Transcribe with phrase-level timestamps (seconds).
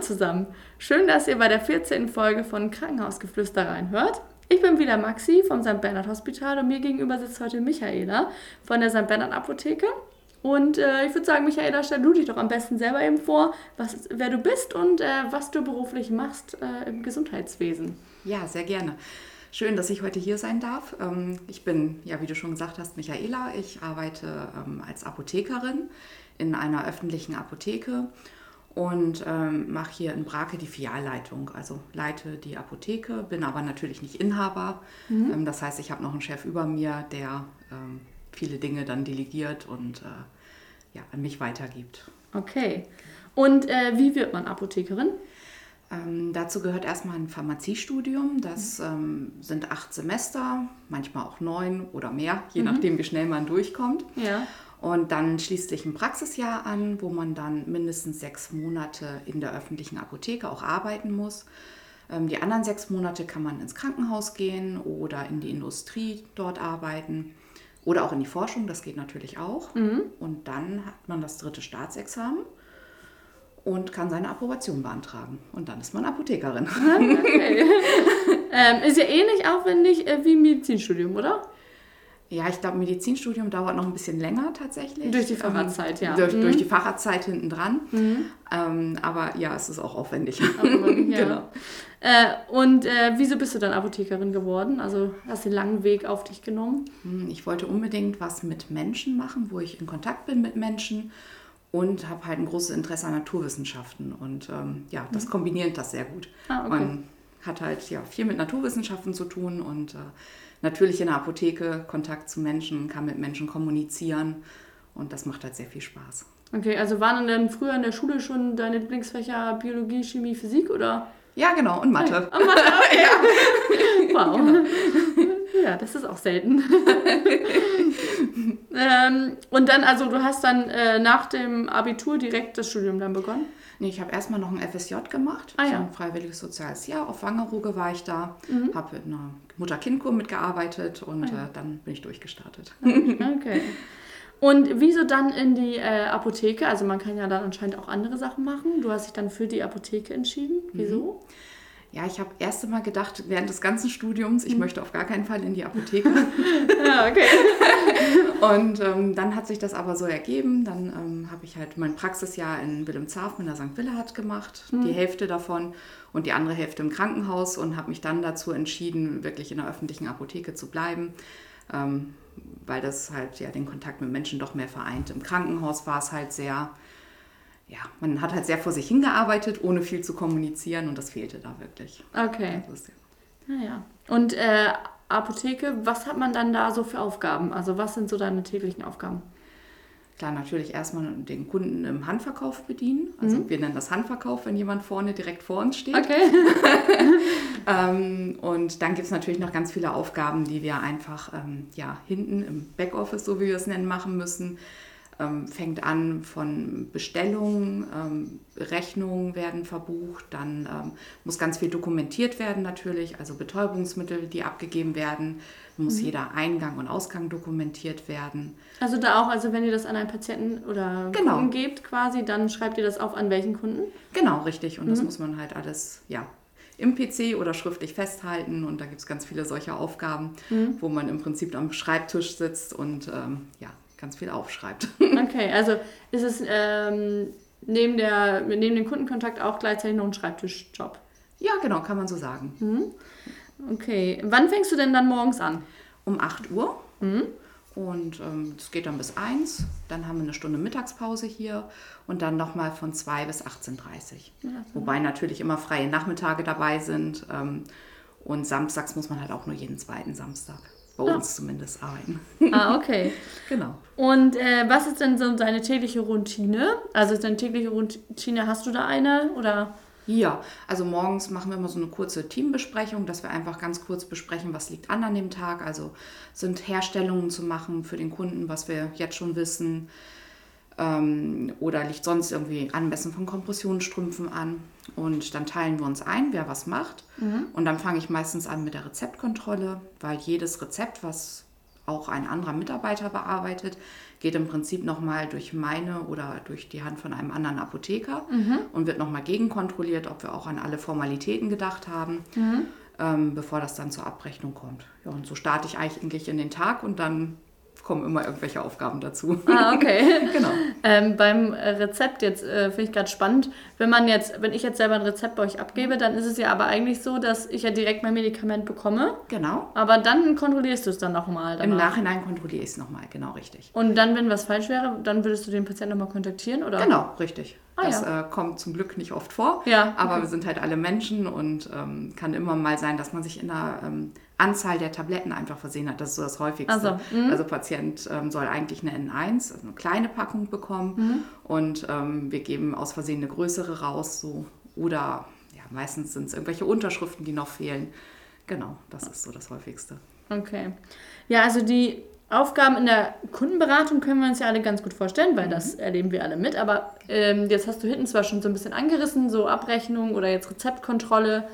[0.00, 0.46] Zusammen.
[0.78, 2.08] Schön, dass ihr bei der 14.
[2.08, 4.20] Folge von Krankenhausgeflüster reinhört.
[4.48, 5.80] Ich bin wieder Maxi vom St.
[5.80, 8.30] Bernhard Hospital und mir gegenüber sitzt heute Michaela
[8.62, 9.06] von der St.
[9.06, 9.86] Bernhard Apotheke.
[10.42, 13.52] Und äh, ich würde sagen, Michaela, stell du dich doch am besten selber eben vor,
[13.76, 17.96] was, wer du bist und äh, was du beruflich machst äh, im Gesundheitswesen.
[18.24, 18.94] Ja, sehr gerne.
[19.50, 20.94] Schön, dass ich heute hier sein darf.
[21.00, 23.52] Ähm, ich bin, ja, wie du schon gesagt hast, Michaela.
[23.58, 25.90] Ich arbeite ähm, als Apothekerin
[26.38, 28.06] in einer öffentlichen Apotheke
[28.78, 31.50] und ähm, mache hier in Brake die Filialleitung.
[31.52, 34.82] Also leite die Apotheke, bin aber natürlich nicht Inhaber.
[35.08, 35.32] Mhm.
[35.32, 37.98] Ähm, das heißt, ich habe noch einen Chef über mir, der ähm,
[38.30, 42.08] viele Dinge dann delegiert und äh, ja, an mich weitergibt.
[42.32, 42.84] Okay.
[43.34, 45.08] Und äh, wie wird man Apothekerin?
[45.90, 48.40] Ähm, dazu gehört erstmal ein Pharmaziestudium.
[48.40, 52.68] Das ähm, sind acht Semester, manchmal auch neun oder mehr, je mhm.
[52.68, 54.04] nachdem, wie schnell man durchkommt.
[54.14, 54.46] Ja.
[54.80, 59.52] Und dann schließt sich ein Praxisjahr an, wo man dann mindestens sechs Monate in der
[59.52, 61.46] öffentlichen Apotheke auch arbeiten muss.
[62.10, 66.60] Ähm, die anderen sechs Monate kann man ins Krankenhaus gehen oder in die Industrie dort
[66.60, 67.34] arbeiten
[67.84, 69.74] oder auch in die Forschung, das geht natürlich auch.
[69.74, 70.02] Mhm.
[70.20, 72.44] Und dann hat man das dritte Staatsexamen
[73.64, 75.38] und kann seine Approbation beantragen.
[75.52, 76.68] Und dann ist man Apothekerin.
[76.78, 77.64] Okay.
[78.52, 81.42] ähm, ist ja ähnlich aufwendig äh, wie Medizinstudium, oder?
[82.30, 85.10] Ja, ich glaube, Medizinstudium dauert noch ein bisschen länger tatsächlich.
[85.10, 86.14] Durch die ähm, Facharztzeit, ja.
[86.14, 86.42] Durch, mhm.
[86.42, 87.80] durch die Facharztzeit hinten dran.
[87.90, 88.26] Mhm.
[88.52, 90.42] Ähm, aber ja, es ist auch aufwendig.
[90.42, 91.24] Aufwendig, ja.
[91.24, 91.42] genau.
[92.00, 94.78] Äh, und äh, wieso bist du dann Apothekerin geworden?
[94.78, 96.84] Also hast du den langen Weg auf dich genommen?
[97.02, 101.12] Hm, ich wollte unbedingt was mit Menschen machen, wo ich in Kontakt bin mit Menschen
[101.72, 104.12] und habe halt ein großes Interesse an Naturwissenschaften.
[104.12, 105.30] Und ähm, ja, das mhm.
[105.30, 106.28] kombiniert das sehr gut.
[106.48, 106.68] Ah, okay.
[106.68, 107.04] Man
[107.42, 109.98] hat halt ja viel mit Naturwissenschaften zu tun und äh,
[110.62, 114.42] natürlich in der Apotheke Kontakt zu Menschen, kann mit Menschen kommunizieren
[114.94, 116.26] und das macht halt sehr viel Spaß.
[116.56, 121.08] Okay, also waren denn früher in der Schule schon deine Lieblingsfächer Biologie, Chemie, Physik oder?
[121.34, 122.30] Ja, genau, und Mathe.
[122.32, 123.02] Und Mathe, okay.
[123.02, 124.14] ja.
[124.14, 124.36] Wow.
[124.36, 124.64] Genau.
[125.64, 126.62] Ja, das ist auch selten.
[128.74, 133.12] ähm, und dann, also du hast dann äh, nach dem Abitur direkt das Studium dann
[133.12, 133.46] begonnen?
[133.80, 135.78] Nee, ich habe erstmal noch ein FSJ gemacht, ah, ja.
[135.78, 137.08] ein freiwilliges soziales Jahr.
[137.08, 138.74] Auf Wangerooge war ich da, mhm.
[138.74, 141.44] habe in einer Mutter-Kind-Kur mitgearbeitet und ah, ja.
[141.44, 142.74] äh, dann bin ich durchgestartet.
[143.38, 143.60] Okay.
[144.40, 146.68] Und wieso dann in die äh, Apotheke?
[146.68, 148.82] Also man kann ja dann anscheinend auch andere Sachen machen.
[148.82, 150.62] Du hast dich dann für die Apotheke entschieden.
[150.72, 151.20] Wieso?
[151.20, 151.34] Mhm.
[151.90, 154.60] Ja, ich habe erst einmal gedacht, während des ganzen Studiums, ich mhm.
[154.60, 156.10] möchte auf gar keinen Fall in die Apotheke.
[156.84, 157.24] ja, okay.
[158.40, 160.64] und ähm, dann hat sich das aber so ergeben.
[160.64, 163.76] Dann ähm, habe ich halt mein Praxisjahr in Wilhelmshaven in der St.
[163.76, 164.84] Willehard gemacht, mhm.
[164.84, 165.74] die Hälfte davon
[166.12, 169.68] und die andere Hälfte im Krankenhaus und habe mich dann dazu entschieden, wirklich in der
[169.68, 171.14] öffentlichen Apotheke zu bleiben.
[171.72, 172.14] Ähm,
[172.66, 175.10] weil das halt ja den Kontakt mit Menschen doch mehr vereint.
[175.10, 176.70] Im Krankenhaus war es halt sehr
[177.68, 181.38] ja, man hat halt sehr vor sich hingearbeitet, ohne viel zu kommunizieren und das fehlte
[181.38, 182.02] da wirklich.
[182.14, 182.62] Okay.
[182.72, 182.94] Ist, ja.
[183.54, 183.82] Naja.
[184.08, 184.72] Und äh,
[185.08, 187.52] Apotheke, was hat man dann da so für Aufgaben?
[187.52, 189.22] Also was sind so deine täglichen Aufgaben?
[190.18, 193.14] Klar, natürlich erstmal den Kunden im Handverkauf bedienen.
[193.20, 193.48] Also mhm.
[193.50, 195.94] wir nennen das Handverkauf, wenn jemand vorne direkt vor uns steht.
[195.94, 196.32] Okay.
[197.66, 201.98] ähm, und dann gibt es natürlich noch ganz viele Aufgaben, die wir einfach ähm, ja,
[202.06, 204.58] hinten im Backoffice, so wie wir es nennen, machen müssen
[205.20, 210.92] ähm, fängt an von Bestellungen, ähm, Rechnungen werden verbucht, dann ähm,
[211.24, 215.40] muss ganz viel dokumentiert werden natürlich, also Betäubungsmittel, die abgegeben werden,
[215.76, 216.04] muss mhm.
[216.06, 218.54] jeder Eingang und Ausgang dokumentiert werden.
[218.80, 221.36] Also da auch, also wenn ihr das an einen Patienten oder genau.
[221.36, 223.82] Kunden gebt quasi, dann schreibt ihr das auf an welchen Kunden?
[224.12, 224.78] Genau, richtig.
[224.78, 224.90] Und mhm.
[224.90, 226.26] das muss man halt alles, ja,
[226.76, 228.64] im PC oder schriftlich festhalten.
[228.64, 230.76] Und da gibt es ganz viele solche Aufgaben, mhm.
[230.80, 234.88] wo man im Prinzip am Schreibtisch sitzt und ähm, ja, ganz viel aufschreibt.
[235.28, 235.72] Okay, also
[236.10, 237.28] ist es ähm,
[237.62, 240.98] neben, der, neben dem Kundenkontakt auch gleichzeitig noch ein Schreibtischjob?
[241.38, 242.54] Ja, genau, kann man so sagen.
[242.60, 243.74] Mhm.
[243.74, 245.62] Okay, wann fängst du denn dann morgens an?
[246.04, 246.80] Um 8 Uhr.
[247.00, 247.24] Mhm.
[247.74, 249.64] Und es ähm, geht dann bis 1.
[249.88, 251.68] Dann haben wir eine Stunde Mittagspause hier
[252.06, 254.50] und dann nochmal von 2 bis 18.30 Uhr.
[254.50, 257.26] Ja, Wobei natürlich immer freie Nachmittage dabei sind.
[257.30, 257.64] Ähm,
[258.24, 260.58] und samstags muss man halt auch nur jeden zweiten Samstag
[260.98, 261.14] bei ah.
[261.14, 262.20] uns zumindest arbeiten.
[262.52, 263.12] Ah, okay.
[263.48, 263.78] genau.
[263.96, 266.76] Und äh, was ist denn so deine tägliche Routine?
[266.92, 269.74] Also deine tägliche Routine, hast du da eine oder?
[270.06, 274.06] Ja, also morgens machen wir immer so eine kurze Teambesprechung, dass wir einfach ganz kurz
[274.06, 275.64] besprechen, was liegt an an dem Tag.
[275.64, 275.92] Also
[276.32, 279.88] sind Herstellungen zu machen für den Kunden, was wir jetzt schon wissen
[280.78, 284.60] ähm, oder liegt sonst irgendwie Anmessen von Kompressionsstrümpfen an.
[284.96, 287.04] Und dann teilen wir uns ein, wer was macht.
[287.18, 287.46] Mhm.
[287.52, 291.44] Und dann fange ich meistens an mit der Rezeptkontrolle, weil jedes Rezept, was
[291.86, 293.78] auch ein anderer Mitarbeiter bearbeitet,
[294.20, 298.58] geht im Prinzip nochmal durch meine oder durch die Hand von einem anderen Apotheker mhm.
[298.72, 302.66] und wird nochmal gegenkontrolliert, ob wir auch an alle Formalitäten gedacht haben, mhm.
[302.98, 304.86] ähm, bevor das dann zur Abrechnung kommt.
[305.04, 307.36] Ja, und so starte ich eigentlich in den Tag und dann
[307.88, 309.40] kommen immer irgendwelche Aufgaben dazu.
[309.46, 310.28] Ah, okay.
[310.34, 310.50] genau.
[310.82, 313.48] Ähm, beim Rezept jetzt äh, finde ich gerade spannend,
[313.78, 316.36] wenn man jetzt, wenn ich jetzt selber ein Rezept bei euch abgebe, dann ist es
[316.36, 319.14] ja aber eigentlich so, dass ich ja direkt mein Medikament bekomme.
[319.28, 319.70] Genau.
[319.74, 321.58] Aber dann kontrollierst du es dann nochmal.
[321.62, 323.70] Im Nachhinein kontrolliere ich es nochmal, genau richtig.
[323.72, 326.84] Und dann, wenn was falsch wäre, dann würdest du den Patienten nochmal kontaktieren, oder?
[326.84, 327.56] Genau, richtig.
[327.78, 328.20] Ah, das ja.
[328.20, 329.62] äh, kommt zum Glück nicht oft vor.
[329.64, 330.22] Ja, aber okay.
[330.22, 333.48] wir sind halt alle Menschen und ähm, kann immer mal sein, dass man sich in
[333.48, 336.00] der ähm, Anzahl der Tabletten einfach versehen hat.
[336.00, 336.72] Das ist so das Häufigste.
[336.72, 337.30] Also, mhm.
[337.30, 341.24] also Patient ähm, soll eigentlich eine N1, also eine kleine Packung bekommen mhm.
[341.44, 344.20] und ähm, wir geben aus Versehen eine größere raus.
[344.20, 344.46] So.
[344.74, 345.26] Oder
[345.56, 347.92] ja, meistens sind es irgendwelche Unterschriften, die noch fehlen.
[348.48, 349.98] Genau, das ist so das Häufigste.
[350.30, 350.72] Okay.
[351.28, 355.36] Ja, also die Aufgaben in der Kundenberatung können wir uns ja alle ganz gut vorstellen,
[355.36, 355.50] weil mhm.
[355.50, 356.56] das erleben wir alle mit.
[356.56, 360.28] Aber ähm, jetzt hast du hinten zwar schon so ein bisschen angerissen, so Abrechnung oder
[360.28, 361.44] jetzt Rezeptkontrolle.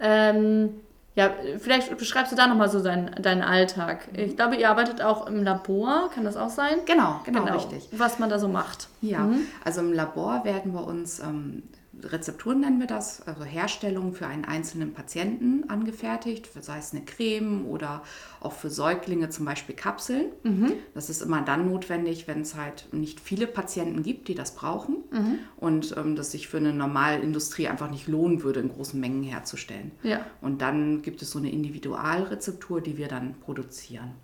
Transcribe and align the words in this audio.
Ähm, 0.00 0.74
ja, 1.14 1.30
vielleicht 1.58 1.96
beschreibst 1.96 2.30
du 2.30 2.36
da 2.36 2.46
nochmal 2.46 2.68
so 2.68 2.80
deinen, 2.80 3.10
deinen 3.20 3.42
Alltag. 3.42 4.06
Ich 4.12 4.36
glaube, 4.36 4.54
ihr 4.54 4.70
arbeitet 4.70 5.02
auch 5.02 5.26
im 5.26 5.42
Labor, 5.42 6.10
kann 6.14 6.24
das 6.24 6.36
auch 6.36 6.50
sein? 6.50 6.76
Genau, 6.86 7.20
genau, 7.24 7.44
genau 7.44 7.54
richtig. 7.56 7.88
Was 7.90 8.20
man 8.20 8.30
da 8.30 8.38
so 8.38 8.46
macht. 8.46 8.86
Ja, 9.00 9.20
mhm. 9.20 9.40
also 9.64 9.80
im 9.80 9.92
Labor 9.92 10.44
werden 10.44 10.74
wir 10.74 10.86
uns 10.86 11.18
ähm, 11.18 11.64
Rezepturen 12.02 12.60
nennen 12.60 12.80
wir 12.80 12.86
das, 12.86 13.26
also 13.26 13.44
Herstellungen 13.44 14.12
für 14.12 14.26
einen 14.26 14.44
einzelnen 14.44 14.92
Patienten 14.92 15.68
angefertigt, 15.68 16.48
sei 16.60 16.78
es 16.78 16.92
eine 16.92 17.04
Creme 17.04 17.66
oder 17.66 18.02
auch 18.40 18.52
für 18.52 18.70
Säuglinge 18.70 19.30
zum 19.30 19.44
Beispiel 19.44 19.74
Kapseln. 19.74 20.26
Mhm. 20.42 20.72
Das 20.94 21.10
ist 21.10 21.22
immer 21.22 21.42
dann 21.42 21.70
notwendig, 21.70 22.28
wenn 22.28 22.42
es 22.42 22.54
halt 22.54 22.88
nicht 22.92 23.20
viele 23.20 23.46
Patienten 23.46 24.02
gibt, 24.02 24.28
die 24.28 24.34
das 24.34 24.54
brauchen 24.54 24.98
mhm. 25.10 25.38
und 25.56 25.96
ähm, 25.96 26.16
das 26.16 26.30
sich 26.30 26.48
für 26.48 26.58
eine 26.58 26.72
normale 26.72 27.20
Industrie 27.20 27.68
einfach 27.68 27.90
nicht 27.90 28.08
lohnen 28.08 28.42
würde, 28.42 28.60
in 28.60 28.68
großen 28.68 28.98
Mengen 28.98 29.22
herzustellen. 29.22 29.92
Ja. 30.02 30.24
Und 30.40 30.62
dann 30.62 31.02
gibt 31.02 31.22
es 31.22 31.30
so 31.30 31.38
eine 31.38 31.50
Individualrezeptur, 31.50 32.80
die 32.80 32.96
wir 32.96 33.08
dann 33.08 33.34
produzieren. 33.40 34.14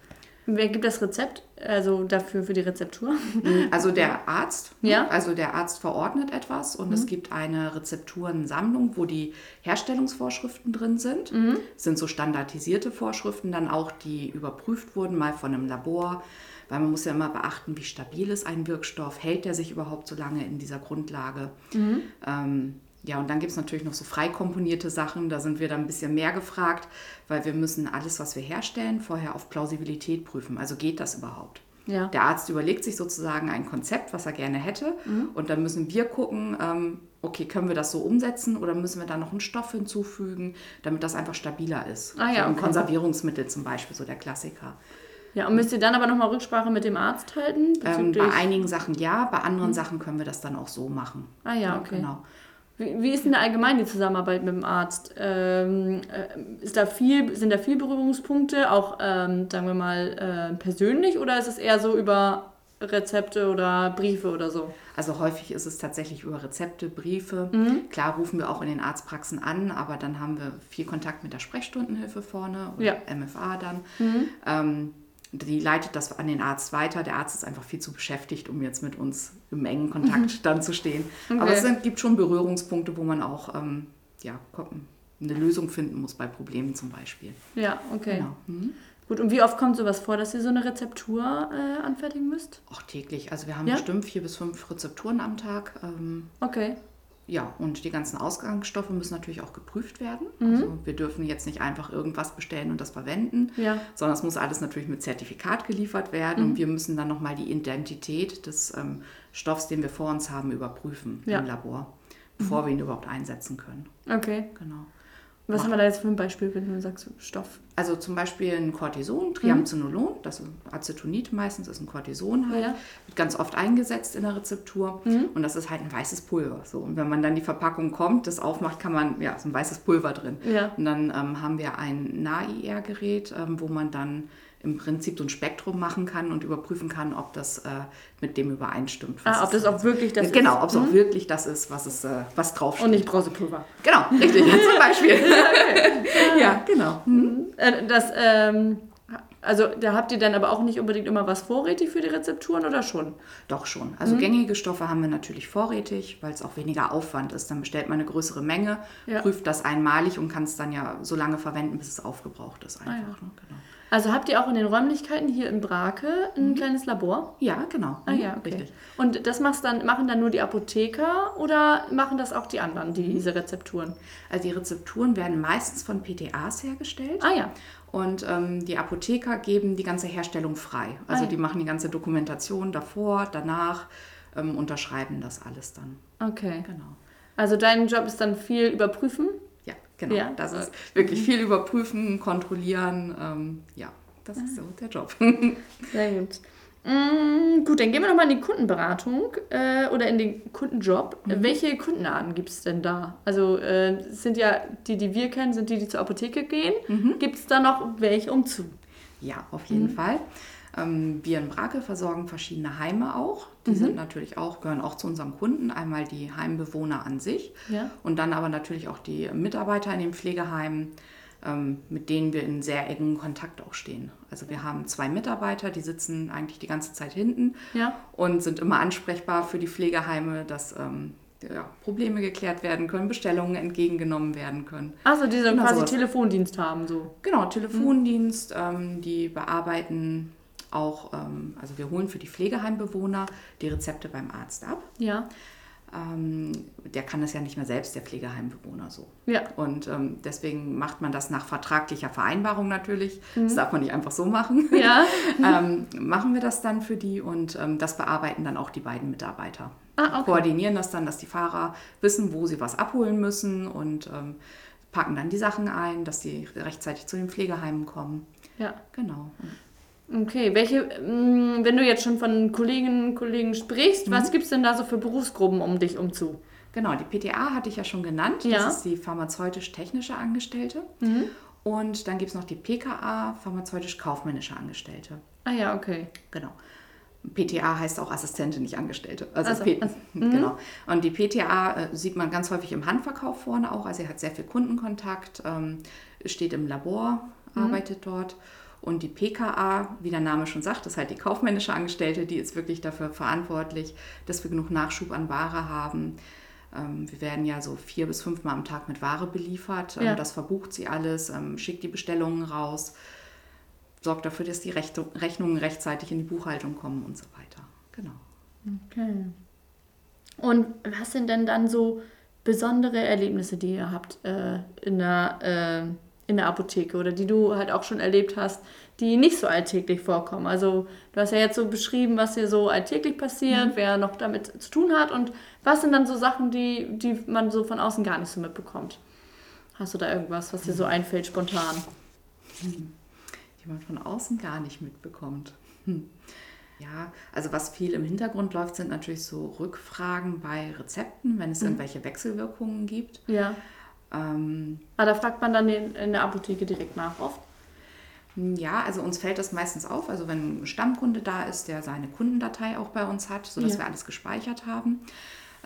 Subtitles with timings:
[0.46, 3.14] Wer gibt das Rezept, also dafür für die Rezeptur?
[3.70, 4.72] Also der Arzt.
[4.82, 4.90] Ne?
[4.90, 5.08] Ja.
[5.08, 6.94] Also der Arzt verordnet etwas und mhm.
[6.94, 9.32] es gibt eine Rezepturensammlung, wo die
[9.62, 11.32] Herstellungsvorschriften drin sind.
[11.32, 11.58] Mhm.
[11.74, 16.22] Das sind so standardisierte Vorschriften, dann auch, die überprüft wurden, mal von einem Labor.
[16.68, 20.08] Weil man muss ja immer beachten, wie stabil ist ein Wirkstoff, hält der sich überhaupt
[20.08, 21.50] so lange in dieser Grundlage.
[21.74, 22.02] Mhm.
[22.26, 25.28] Ähm, ja, und dann gibt es natürlich noch so frei komponierte Sachen.
[25.28, 26.88] Da sind wir dann ein bisschen mehr gefragt,
[27.28, 30.56] weil wir müssen alles, was wir herstellen, vorher auf Plausibilität prüfen.
[30.56, 31.60] Also geht das überhaupt?
[31.86, 32.06] Ja.
[32.06, 34.94] Der Arzt überlegt sich sozusagen ein Konzept, was er gerne hätte.
[35.04, 35.28] Mhm.
[35.34, 39.06] Und dann müssen wir gucken, ähm, okay, können wir das so umsetzen oder müssen wir
[39.06, 42.18] da noch einen Stoff hinzufügen, damit das einfach stabiler ist.
[42.18, 42.62] Ah, ja, so ein okay.
[42.62, 44.78] Konservierungsmittel zum Beispiel, so der Klassiker.
[45.34, 47.74] Ja, und müsst ihr dann aber nochmal Rücksprache mit dem Arzt halten?
[47.84, 49.74] Ähm, bei einigen Sachen ja, bei anderen mhm.
[49.74, 51.26] Sachen können wir das dann auch so machen.
[51.42, 51.96] Ah ja, okay.
[51.96, 52.24] Genau.
[52.76, 55.14] Wie, wie ist denn allgemein die Zusammenarbeit mit dem Arzt?
[55.16, 60.54] Ähm, äh, ist da viel, sind da viele Berührungspunkte, auch ähm, sagen wir mal äh,
[60.56, 64.74] persönlich, oder ist es eher so über Rezepte oder Briefe oder so?
[64.96, 67.48] Also häufig ist es tatsächlich über Rezepte, Briefe.
[67.52, 67.88] Mhm.
[67.90, 71.32] Klar rufen wir auch in den Arztpraxen an, aber dann haben wir viel Kontakt mit
[71.32, 72.94] der Sprechstundenhilfe vorne oder ja.
[73.14, 73.80] MFA dann.
[73.98, 74.28] Mhm.
[74.46, 74.94] Ähm,
[75.38, 77.02] die leitet das an den Arzt weiter.
[77.02, 80.42] Der Arzt ist einfach viel zu beschäftigt, um jetzt mit uns im engen Kontakt mhm.
[80.42, 81.04] dann zu stehen.
[81.28, 81.40] Okay.
[81.40, 83.86] Aber es gibt schon Berührungspunkte, wo man auch ähm,
[84.22, 84.38] ja,
[85.20, 87.32] eine Lösung finden muss bei Problemen zum Beispiel.
[87.54, 88.18] Ja, okay.
[88.18, 88.36] Genau.
[88.46, 88.70] Mhm.
[89.06, 92.62] Gut, und wie oft kommt sowas vor, dass ihr so eine Rezeptur äh, anfertigen müsst?
[92.70, 93.32] Auch täglich.
[93.32, 93.74] Also wir haben ja?
[93.74, 95.78] bestimmt vier bis fünf Rezepturen am Tag.
[95.82, 96.76] Ähm, okay
[97.26, 100.26] ja, und die ganzen Ausgangsstoffe müssen natürlich auch geprüft werden.
[100.38, 100.54] Mhm.
[100.54, 103.80] Also wir dürfen jetzt nicht einfach irgendwas bestellen und das verwenden, ja.
[103.94, 106.50] sondern es muss alles natürlich mit Zertifikat geliefert werden mhm.
[106.50, 110.52] und wir müssen dann nochmal die Identität des ähm, Stoffs, den wir vor uns haben,
[110.52, 111.38] überprüfen ja.
[111.38, 111.96] im Labor,
[112.36, 112.66] bevor mhm.
[112.66, 113.88] wir ihn überhaupt einsetzen können.
[114.08, 114.50] Okay.
[114.58, 114.86] Genau.
[115.46, 117.60] Was haben wir da jetzt für ein Beispiel, wenn du sagst Stoff?
[117.76, 120.22] Also zum Beispiel ein Cortison, Triamcinolon, mhm.
[120.22, 122.74] das ist Acetonit meistens ist ein Cortison halt, ja.
[123.06, 125.26] wird ganz oft eingesetzt in der Rezeptur mhm.
[125.34, 126.60] und das ist halt ein weißes Pulver.
[126.64, 126.78] So.
[126.78, 129.80] Und wenn man dann die Verpackung kommt, das aufmacht, kann man, ja, ist ein weißes
[129.80, 130.38] Pulver drin.
[130.50, 130.72] Ja.
[130.76, 134.30] Und dann ähm, haben wir ein NAIR-Gerät, ähm, wo man dann
[134.64, 137.68] im Prinzip so ein Spektrum machen kann und überprüfen kann, ob das äh,
[138.20, 139.20] mit dem übereinstimmt.
[139.24, 140.54] Ah, ob das auch wirklich das genau, ist?
[140.54, 140.82] Genau, ob es mhm.
[140.82, 142.84] auch wirklich das ist, was, es, äh, was draufsteht.
[142.84, 143.64] Und nicht Brausepulver.
[143.82, 145.10] Genau, richtig, zum Beispiel.
[145.14, 147.02] ja, ja, genau.
[147.04, 147.46] Mhm.
[147.56, 148.78] Äh, das, ähm,
[149.42, 152.64] also da habt ihr dann aber auch nicht unbedingt immer was vorrätig für die Rezepturen
[152.64, 153.14] oder schon?
[153.48, 153.94] Doch schon.
[153.98, 154.20] Also mhm.
[154.20, 157.50] gängige Stoffe haben wir natürlich vorrätig, weil es auch weniger Aufwand ist.
[157.50, 159.20] Dann bestellt man eine größere Menge, ja.
[159.20, 162.80] prüft das einmalig und kann es dann ja so lange verwenden, bis es aufgebraucht ist
[162.80, 162.92] einfach.
[162.92, 163.08] Ah, ja.
[163.08, 163.30] ne?
[163.48, 163.60] genau.
[163.90, 166.54] Also habt ihr auch in den Räumlichkeiten hier in Brake ein mhm.
[166.56, 167.36] kleines Labor?
[167.38, 167.98] Ja, genau.
[168.06, 168.54] Ah ja, okay.
[168.54, 168.72] Richtig.
[168.96, 172.94] Und das machst dann, machen dann nur die Apotheker oder machen das auch die anderen,
[172.94, 173.94] die, diese Rezepturen?
[174.30, 177.22] Also die Rezepturen werden meistens von PTAs hergestellt.
[177.22, 177.50] Ah ja.
[177.92, 180.98] Und ähm, die Apotheker geben die ganze Herstellung frei.
[181.06, 181.30] Also ah, ja.
[181.30, 183.86] die machen die ganze Dokumentation davor, danach,
[184.36, 185.96] ähm, unterschreiben das alles dann.
[186.18, 186.64] Okay.
[186.66, 186.96] Genau.
[187.36, 189.28] Also dein Job ist dann viel überprüfen?
[190.08, 190.32] Genau, ja.
[190.36, 193.90] das ist wirklich viel überprüfen, kontrollieren, ähm, ja.
[194.24, 195.14] das ist so der Job.
[195.92, 196.40] Sehr gut.
[196.84, 201.26] Mm, gut, dann gehen wir nochmal in die Kundenberatung äh, oder in den Kundenjob.
[201.26, 201.42] Mhm.
[201.42, 203.16] Welche Kundenarten gibt es denn da?
[203.24, 206.74] Also äh, sind ja die, die wir kennen, sind die, die zur Apotheke gehen.
[206.88, 207.18] Mhm.
[207.18, 208.66] Gibt es da noch welche umzu?
[209.22, 209.94] Ja, auf jeden mhm.
[209.94, 210.20] Fall.
[210.76, 213.46] Ähm, wir in Brake versorgen verschiedene Heime auch.
[213.66, 213.76] Die mhm.
[213.76, 215.70] sind natürlich auch, gehören auch zu unseren Kunden.
[215.70, 217.90] Einmal die Heimbewohner an sich ja.
[218.02, 220.92] und dann aber natürlich auch die Mitarbeiter in den Pflegeheimen,
[221.44, 224.10] ähm, mit denen wir in sehr engen Kontakt auch stehen.
[224.30, 227.98] Also wir haben zwei Mitarbeiter, die sitzen eigentlich die ganze Zeit hinten ja.
[228.12, 233.56] und sind immer ansprechbar für die Pflegeheime, dass ähm, ja, Probleme geklärt werden können, Bestellungen
[233.56, 234.94] entgegengenommen werden können.
[235.04, 235.90] Also die so genau, quasi sowas.
[235.90, 237.14] Telefondienst haben so.
[237.22, 239.00] Genau, Telefondienst, mhm.
[239.00, 240.32] die bearbeiten
[240.74, 243.26] auch, ähm, also wir holen für die Pflegeheimbewohner
[243.60, 244.82] die Rezepte beim Arzt ab.
[244.98, 245.28] Ja.
[245.94, 246.52] Ähm,
[246.92, 249.06] der kann das ja nicht mehr selbst, der Pflegeheimbewohner so.
[249.26, 249.42] Ja.
[249.56, 253.20] Und ähm, deswegen macht man das nach vertraglicher Vereinbarung natürlich.
[253.36, 253.44] Mhm.
[253.44, 254.68] Das darf man nicht einfach so machen.
[254.74, 255.04] Ja.
[255.42, 259.10] ähm, machen wir das dann für die und ähm, das bearbeiten dann auch die beiden
[259.10, 259.70] Mitarbeiter.
[259.96, 260.24] Ah, okay.
[260.24, 264.34] Koordinieren das dann, dass die Fahrer wissen, wo sie was abholen müssen und ähm,
[264.90, 268.26] packen dann die Sachen ein, dass sie rechtzeitig zu den Pflegeheimen kommen.
[268.58, 268.74] Ja.
[268.92, 269.30] Genau.
[270.14, 274.12] Okay, welche, mm, wenn du jetzt schon von Kolleginnen und Kollegen sprichst, mhm.
[274.12, 276.40] was gibt es denn da so für Berufsgruppen um dich umzu?
[276.72, 278.44] Genau, die PTA hatte ich ja schon genannt.
[278.44, 278.58] Ja.
[278.58, 280.82] Das ist die pharmazeutisch-technische Angestellte.
[281.00, 281.24] Mhm.
[281.62, 285.20] Und dann gibt es noch die PKA, pharmazeutisch-kaufmännische Angestellte.
[285.44, 286.08] Ah ja, okay.
[286.30, 286.50] Genau.
[287.32, 289.28] PTA heißt auch Assistentin, nicht Angestellte.
[289.34, 290.58] Also, also, also genau.
[290.86, 293.86] Und die PTA äh, sieht man ganz häufig im Handverkauf vorne auch.
[293.86, 295.78] Also er hat sehr viel Kundenkontakt, ähm,
[296.26, 297.62] steht im Labor, mhm.
[297.62, 298.36] arbeitet dort.
[298.84, 302.54] Und die PKA, wie der Name schon sagt, ist halt die kaufmännische Angestellte, die ist
[302.54, 303.94] wirklich dafür verantwortlich,
[304.26, 306.16] dass wir genug Nachschub an Ware haben.
[306.76, 309.96] Ähm, wir werden ja so vier bis fünfmal am Tag mit Ware beliefert.
[309.96, 310.14] Ähm, ja.
[310.14, 312.92] Das verbucht sie alles, ähm, schickt die Bestellungen raus,
[314.02, 317.66] sorgt dafür, dass die Rechnungen rechtzeitig in die Buchhaltung kommen und so weiter.
[317.92, 318.12] Genau.
[318.90, 319.24] Okay.
[320.36, 320.66] Und
[320.98, 322.02] was sind denn dann so
[322.44, 325.94] besondere Erlebnisse, die ihr habt äh, in der äh,
[326.26, 328.62] in der Apotheke oder die du halt auch schon erlebt hast,
[329.00, 330.46] die nicht so alltäglich vorkommen.
[330.46, 333.72] Also du hast ja jetzt so beschrieben, was hier so alltäglich passiert, mhm.
[333.74, 337.50] wer noch damit zu tun hat und was sind dann so Sachen, die, die man
[337.50, 338.98] so von außen gar nicht so mitbekommt.
[339.74, 341.76] Hast du da irgendwas, was dir so einfällt spontan?
[342.60, 342.92] Hm.
[343.62, 345.52] Die man von außen gar nicht mitbekommt.
[345.86, 346.08] Hm.
[346.78, 351.60] Ja, also was viel im Hintergrund läuft, sind natürlich so Rückfragen bei Rezepten, wenn es
[351.60, 351.68] mhm.
[351.68, 353.20] irgendwelche Wechselwirkungen gibt.
[353.26, 353.54] Ja.
[354.14, 357.40] Ähm, ah, da fragt man dann in, in der Apotheke direkt nach oft?
[358.36, 360.08] Ja, also uns fällt das meistens auf.
[360.08, 363.78] Also wenn ein Stammkunde da ist, der seine Kundendatei auch bei uns hat, sodass ja.
[363.80, 365.00] wir alles gespeichert haben,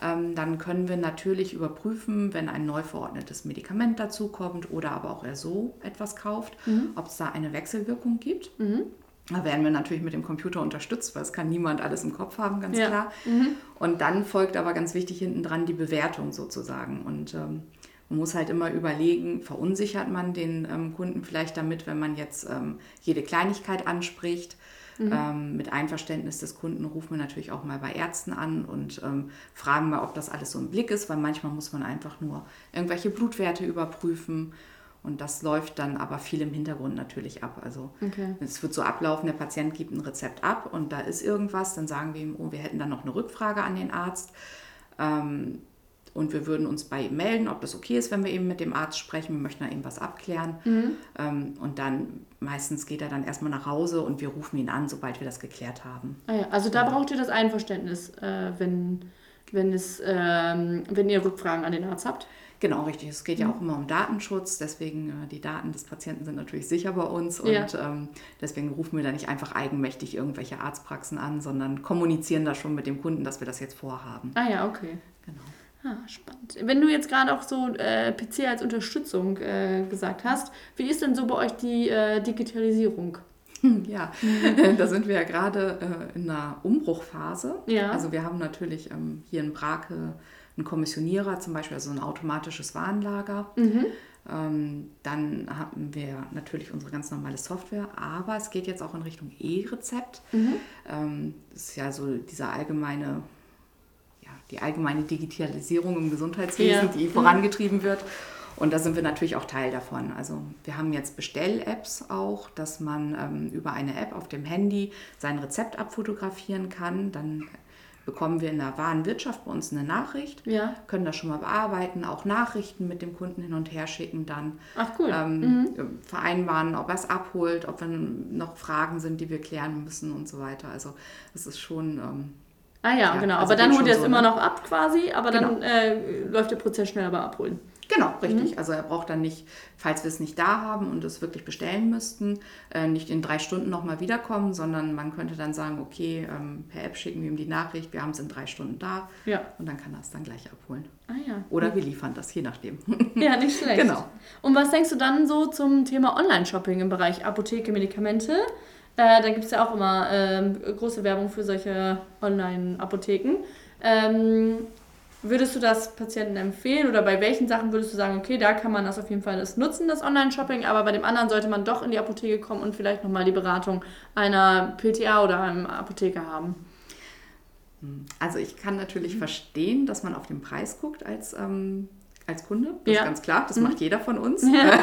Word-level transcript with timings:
ähm, 0.01 0.35
dann 0.35 0.59
können 0.59 0.87
wir 0.87 0.97
natürlich 0.97 1.53
überprüfen, 1.53 2.33
wenn 2.33 2.47
ein 2.47 2.65
neu 2.65 2.83
verordnetes 2.83 3.43
Medikament 3.43 3.99
dazukommt 3.99 4.71
oder 4.71 4.91
aber 4.91 5.09
auch 5.09 5.23
er 5.23 5.35
so 5.35 5.73
etwas 5.81 6.15
kauft, 6.15 6.55
mhm. 6.67 6.91
ob 6.95 7.07
es 7.07 7.17
da 7.17 7.29
eine 7.29 7.53
Wechselwirkung 7.53 8.19
gibt. 8.19 8.57
Mhm. 8.59 8.83
Da 9.29 9.43
werden 9.43 9.63
wir 9.63 9.71
natürlich 9.71 10.01
mit 10.01 10.13
dem 10.13 10.23
Computer 10.23 10.61
unterstützt, 10.61 11.15
weil 11.15 11.21
es 11.21 11.33
kann 11.33 11.49
niemand 11.49 11.81
alles 11.81 12.03
im 12.03 12.13
Kopf 12.13 12.37
haben, 12.39 12.61
ganz 12.61 12.77
ja. 12.77 12.87
klar. 12.87 13.11
Mhm. 13.25 13.49
Und 13.77 14.01
dann 14.01 14.25
folgt 14.25 14.57
aber 14.57 14.73
ganz 14.73 14.93
wichtig 14.93 15.19
hinten 15.19 15.43
dran 15.43 15.65
die 15.65 15.73
Bewertung 15.73 16.31
sozusagen. 16.31 17.03
Und 17.03 17.33
ähm, 17.35 17.63
man 18.09 18.19
muss 18.19 18.33
halt 18.33 18.49
immer 18.49 18.71
überlegen, 18.71 19.41
verunsichert 19.41 20.09
man 20.09 20.33
den 20.33 20.67
ähm, 20.69 20.95
Kunden 20.95 21.23
vielleicht 21.23 21.57
damit, 21.57 21.85
wenn 21.85 21.99
man 21.99 22.15
jetzt 22.15 22.49
ähm, 22.49 22.79
jede 23.01 23.21
Kleinigkeit 23.21 23.87
anspricht. 23.87 24.57
Mhm. 24.97 25.13
Ähm, 25.13 25.57
mit 25.57 25.71
Einverständnis 25.71 26.39
des 26.39 26.55
Kunden 26.55 26.83
rufen 26.83 27.11
wir 27.11 27.17
natürlich 27.17 27.51
auch 27.51 27.63
mal 27.63 27.79
bei 27.79 27.93
Ärzten 27.93 28.33
an 28.33 28.65
und 28.65 29.01
ähm, 29.03 29.29
fragen 29.53 29.89
mal, 29.89 30.03
ob 30.03 30.13
das 30.13 30.29
alles 30.29 30.51
so 30.51 30.59
im 30.59 30.69
Blick 30.71 30.91
ist, 30.91 31.09
weil 31.09 31.17
manchmal 31.17 31.53
muss 31.53 31.71
man 31.71 31.83
einfach 31.83 32.19
nur 32.19 32.45
irgendwelche 32.73 33.09
Blutwerte 33.09 33.65
überprüfen. 33.65 34.53
Und 35.01 35.21
das 35.21 35.41
läuft 35.43 35.79
dann 35.79 35.95
aber 35.95 36.19
viel 36.19 36.41
im 36.41 36.51
Hintergrund 36.51 36.95
natürlich 36.95 37.41
ab. 37.43 37.61
Also 37.63 37.91
okay. 38.01 38.35
es 38.41 38.61
wird 38.61 38.73
so 38.73 38.81
ablaufen, 38.81 39.27
der 39.27 39.33
Patient 39.33 39.73
gibt 39.73 39.93
ein 39.93 40.01
Rezept 40.01 40.43
ab 40.43 40.73
und 40.73 40.91
da 40.91 40.99
ist 40.99 41.21
irgendwas, 41.21 41.73
dann 41.75 41.87
sagen 41.87 42.13
wir 42.13 42.21
ihm, 42.21 42.35
oh, 42.37 42.51
wir 42.51 42.59
hätten 42.59 42.79
dann 42.79 42.89
noch 42.89 43.03
eine 43.03 43.15
Rückfrage 43.15 43.63
an 43.63 43.75
den 43.75 43.91
Arzt. 43.91 44.33
Ähm, 44.97 45.61
und 46.19 46.33
wir 46.33 46.45
würden 46.45 46.67
uns 46.67 46.83
bei 46.83 47.03
ihm 47.03 47.15
melden, 47.15 47.47
ob 47.47 47.61
das 47.61 47.73
okay 47.75 47.97
ist, 47.97 48.11
wenn 48.11 48.25
wir 48.25 48.31
eben 48.31 48.45
mit 48.45 48.59
dem 48.59 48.73
Arzt 48.73 48.99
sprechen. 48.99 49.35
Wir 49.35 49.41
möchten 49.41 49.63
da 49.63 49.71
eben 49.71 49.85
was 49.85 49.99
abklären. 49.99 50.57
Mhm. 50.65 50.91
Ähm, 51.17 51.53
und 51.61 51.79
dann 51.79 52.25
meistens 52.41 52.85
geht 52.85 53.01
er 53.01 53.07
dann 53.07 53.23
erstmal 53.23 53.51
nach 53.51 53.65
Hause 53.65 54.01
und 54.01 54.19
wir 54.19 54.27
rufen 54.27 54.57
ihn 54.57 54.69
an, 54.69 54.89
sobald 54.89 55.21
wir 55.21 55.25
das 55.25 55.39
geklärt 55.39 55.85
haben. 55.85 56.17
Ah 56.27 56.33
ja, 56.33 56.47
also 56.51 56.69
da 56.69 56.83
ja. 56.83 56.89
braucht 56.89 57.09
ihr 57.11 57.17
das 57.17 57.29
Einverständnis, 57.29 58.09
äh, 58.21 58.51
wenn, 58.57 59.05
wenn, 59.53 59.71
es, 59.71 60.01
ähm, 60.05 60.83
wenn 60.89 61.09
ihr 61.09 61.23
Rückfragen 61.23 61.63
an 61.63 61.71
den 61.71 61.85
Arzt 61.85 62.05
habt. 62.05 62.27
Genau, 62.59 62.83
richtig. 62.83 63.07
Es 63.07 63.23
geht 63.23 63.39
ja 63.39 63.47
mhm. 63.47 63.53
auch 63.53 63.61
immer 63.61 63.77
um 63.77 63.87
Datenschutz, 63.87 64.57
deswegen 64.57 65.23
äh, 65.23 65.27
die 65.27 65.39
Daten 65.39 65.71
des 65.71 65.85
Patienten 65.85 66.25
sind 66.25 66.35
natürlich 66.35 66.67
sicher 66.67 66.91
bei 66.91 67.03
uns 67.03 67.39
und 67.39 67.53
ja. 67.53 67.65
ähm, 67.75 68.09
deswegen 68.41 68.73
rufen 68.73 68.97
wir 68.97 69.05
da 69.05 69.13
nicht 69.13 69.29
einfach 69.29 69.53
eigenmächtig 69.53 70.15
irgendwelche 70.15 70.59
Arztpraxen 70.59 71.17
an, 71.17 71.39
sondern 71.39 71.81
kommunizieren 71.81 72.43
da 72.43 72.55
schon 72.55 72.75
mit 72.75 72.87
dem 72.87 73.01
Kunden, 73.01 73.23
dass 73.23 73.39
wir 73.39 73.45
das 73.45 73.61
jetzt 73.61 73.77
vorhaben. 73.77 74.31
Ah 74.35 74.49
ja, 74.49 74.67
okay. 74.67 74.97
Genau. 75.25 75.39
Ah, 75.83 75.95
spannend. 76.07 76.57
Wenn 76.61 76.81
du 76.81 76.89
jetzt 76.89 77.07
gerade 77.07 77.33
auch 77.33 77.41
so 77.41 77.73
äh, 77.75 78.11
PC 78.11 78.47
als 78.47 78.61
Unterstützung 78.61 79.37
äh, 79.37 79.85
gesagt 79.89 80.25
hast, 80.25 80.51
wie 80.75 80.89
ist 80.89 81.01
denn 81.01 81.15
so 81.15 81.25
bei 81.25 81.35
euch 81.35 81.53
die 81.53 81.89
äh, 81.89 82.21
Digitalisierung? 82.21 83.17
Ja, 83.87 84.11
da 84.77 84.87
sind 84.87 85.07
wir 85.07 85.15
ja 85.15 85.23
gerade 85.23 86.11
äh, 86.13 86.17
in 86.17 86.29
einer 86.29 86.57
Umbruchphase. 86.63 87.55
Ja. 87.67 87.91
Also 87.91 88.11
wir 88.11 88.23
haben 88.23 88.37
natürlich 88.37 88.91
ähm, 88.91 89.23
hier 89.29 89.41
in 89.41 89.53
Brake 89.53 90.13
einen 90.57 90.65
Kommissionierer, 90.65 91.39
zum 91.39 91.53
Beispiel 91.53 91.75
also 91.75 91.91
ein 91.91 91.99
automatisches 91.99 92.75
Warenlager. 92.75 93.51
Mhm. 93.55 93.85
Ähm, 94.29 94.91
dann 95.03 95.47
haben 95.49 95.93
wir 95.93 96.27
natürlich 96.31 96.73
unsere 96.73 96.91
ganz 96.91 97.09
normale 97.11 97.37
Software, 97.37 97.87
aber 97.95 98.35
es 98.37 98.49
geht 98.49 98.67
jetzt 98.67 98.81
auch 98.81 98.93
in 98.93 99.01
Richtung 99.01 99.31
E-Rezept. 99.39 100.21
Mhm. 100.31 100.53
Ähm, 100.87 101.33
das 101.51 101.69
ist 101.69 101.75
ja 101.77 101.91
so 101.91 102.17
dieser 102.17 102.51
allgemeine 102.51 103.23
die 104.51 104.61
allgemeine 104.61 105.03
Digitalisierung 105.03 105.97
im 105.97 106.09
Gesundheitswesen, 106.09 106.87
ja. 106.87 106.93
die 106.97 107.07
vorangetrieben 107.07 107.83
wird. 107.83 108.03
Und 108.55 108.73
da 108.73 108.79
sind 108.79 108.95
wir 108.95 109.03
natürlich 109.03 109.37
auch 109.37 109.45
Teil 109.45 109.71
davon. 109.71 110.11
Also 110.17 110.41
wir 110.65 110.77
haben 110.77 110.91
jetzt 110.91 111.15
Bestell-Apps 111.15 112.05
auch, 112.09 112.49
dass 112.49 112.81
man 112.81 113.15
ähm, 113.17 113.49
über 113.51 113.71
eine 113.71 113.97
App 113.99 114.13
auf 114.13 114.27
dem 114.27 114.43
Handy 114.43 114.91
sein 115.17 115.39
Rezept 115.39 115.79
abfotografieren 115.79 116.67
kann. 116.67 117.13
Dann 117.13 117.45
bekommen 118.05 118.41
wir 118.41 118.49
in 118.49 118.57
der 118.57 118.77
Warenwirtschaft 118.77 119.45
bei 119.45 119.51
uns 119.51 119.71
eine 119.71 119.83
Nachricht, 119.83 120.45
ja. 120.45 120.73
können 120.87 121.05
das 121.05 121.15
schon 121.15 121.29
mal 121.29 121.37
bearbeiten, 121.37 122.03
auch 122.03 122.25
Nachrichten 122.25 122.87
mit 122.87 123.01
dem 123.01 123.15
Kunden 123.15 123.43
hin 123.43 123.53
und 123.53 123.71
her 123.71 123.87
schicken 123.87 124.25
dann. 124.25 124.59
Ach 124.75 124.89
cool. 124.99 125.11
Ähm, 125.13 125.39
mhm. 125.39 125.99
Vereinbaren, 126.01 126.75
ob 126.75 126.89
er 126.89 126.95
es 126.95 127.09
abholt, 127.09 127.67
ob 127.67 127.81
wenn 127.81 128.35
noch 128.35 128.57
Fragen 128.57 128.99
sind, 128.99 129.21
die 129.21 129.29
wir 129.29 129.39
klären 129.39 129.83
müssen 129.83 130.11
und 130.11 130.27
so 130.27 130.39
weiter. 130.39 130.69
Also 130.69 130.95
das 131.33 131.47
ist 131.47 131.59
schon... 131.59 131.99
Ähm, 131.99 132.33
Ah 132.81 132.93
ja, 132.93 132.97
ja 132.99 133.15
genau. 133.17 133.39
Also 133.39 133.53
aber 133.53 133.55
dann 133.55 133.75
holt 133.75 133.87
er 133.87 133.93
es 133.93 133.99
so, 133.99 134.05
immer 134.05 134.21
ne? 134.21 134.29
noch 134.29 134.37
ab 134.37 134.63
quasi, 134.63 135.11
aber 135.11 135.31
genau. 135.31 135.49
dann 135.49 135.61
äh, 135.61 136.23
läuft 136.29 136.51
der 136.51 136.55
Prozess 136.55 136.89
schneller 136.89 137.11
beim 137.11 137.21
Abholen. 137.21 137.59
Genau, 137.89 138.13
richtig. 138.21 138.51
Mhm. 138.51 138.57
Also 138.57 138.71
er 138.71 138.83
braucht 138.83 139.09
dann 139.09 139.21
nicht, 139.21 139.47
falls 139.75 140.03
wir 140.03 140.09
es 140.09 140.19
nicht 140.19 140.37
da 140.37 140.61
haben 140.61 140.91
und 140.91 141.03
es 141.03 141.21
wirklich 141.21 141.43
bestellen 141.43 141.89
müssten, 141.89 142.39
äh, 142.71 142.87
nicht 142.87 143.09
in 143.09 143.23
drei 143.23 143.39
Stunden 143.39 143.69
nochmal 143.69 143.99
wiederkommen, 143.99 144.53
sondern 144.53 144.93
man 144.93 145.15
könnte 145.15 145.35
dann 145.35 145.53
sagen, 145.53 145.79
okay, 145.81 146.27
ähm, 146.29 146.65
per 146.69 146.83
App 146.83 146.95
schicken 146.95 147.23
wir 147.23 147.29
ihm 147.29 147.35
die 147.35 147.47
Nachricht, 147.47 147.91
wir 147.91 148.03
haben 148.03 148.11
es 148.11 148.19
in 148.19 148.27
drei 148.27 148.45
Stunden 148.45 148.77
da 148.77 149.09
ja. 149.25 149.41
und 149.57 149.67
dann 149.67 149.77
kann 149.77 149.93
er 149.93 150.01
es 150.01 150.11
dann 150.11 150.23
gleich 150.23 150.51
abholen. 150.51 150.87
Ah 151.07 151.13
ja. 151.27 151.43
Oder 151.49 151.73
wir 151.75 151.81
liefern 151.81 152.13
das, 152.13 152.33
je 152.33 152.43
nachdem. 152.43 152.77
Ja, 153.15 153.35
nicht 153.35 153.57
schlecht. 153.57 153.81
genau. 153.81 154.05
Und 154.41 154.55
was 154.55 154.69
denkst 154.69 154.91
du 154.91 154.95
dann 154.95 155.27
so 155.27 155.47
zum 155.47 155.83
Thema 155.83 156.15
Online-Shopping 156.15 156.79
im 156.79 156.89
Bereich 156.89 157.25
Apotheke, 157.25 157.71
Medikamente? 157.71 158.37
Äh, 158.97 159.21
da 159.21 159.29
gibt 159.29 159.45
es 159.45 159.51
ja 159.51 159.65
auch 159.65 159.73
immer 159.73 160.11
äh, 160.11 160.73
große 160.73 161.03
Werbung 161.03 161.29
für 161.29 161.43
solche 161.43 161.99
Online-Apotheken. 162.21 163.37
Ähm, 163.81 164.67
Würdest 165.21 165.53
du 165.53 165.59
das 165.59 165.97
Patienten 165.97 166.37
empfehlen 166.37 166.87
oder 166.87 167.01
bei 167.01 167.19
welchen 167.19 167.49
Sachen 167.49 167.73
würdest 167.73 167.91
du 167.91 167.97
sagen, 167.97 168.17
okay, 168.17 168.37
da 168.37 168.53
kann 168.53 168.71
man 168.71 168.85
das 168.85 168.97
auf 168.97 169.09
jeden 169.09 169.21
Fall 169.21 169.37
das 169.37 169.57
nutzen, 169.57 169.89
das 169.89 170.01
Online-Shopping, 170.01 170.63
aber 170.63 170.83
bei 170.83 170.93
dem 170.93 171.03
anderen 171.03 171.27
sollte 171.27 171.49
man 171.49 171.65
doch 171.65 171.83
in 171.83 171.91
die 171.91 171.99
Apotheke 171.99 172.39
kommen 172.39 172.61
und 172.61 172.73
vielleicht 172.73 173.03
nochmal 173.03 173.25
die 173.25 173.33
Beratung 173.33 173.83
einer 174.15 174.77
PTA 174.77 175.21
oder 175.21 175.41
einem 175.41 175.65
Apotheker 175.65 176.25
haben? 176.25 176.55
Also 178.19 178.37
ich 178.39 178.55
kann 178.55 178.77
natürlich 178.77 179.15
mhm. 179.15 179.19
verstehen, 179.19 179.85
dass 179.85 180.03
man 180.03 180.15
auf 180.15 180.25
den 180.25 180.39
Preis 180.39 180.79
guckt 180.79 181.05
als, 181.05 181.33
ähm, 181.33 181.89
als 182.25 182.47
Kunde. 182.47 182.75
Das 182.85 182.95
ja. 182.95 183.01
ist 183.01 183.05
ganz 183.05 183.21
klar, 183.21 183.43
das 183.45 183.57
mhm. 183.57 183.63
macht 183.63 183.81
jeder 183.81 183.99
von 183.99 184.17
uns. 184.17 184.43
Ja. 184.53 184.79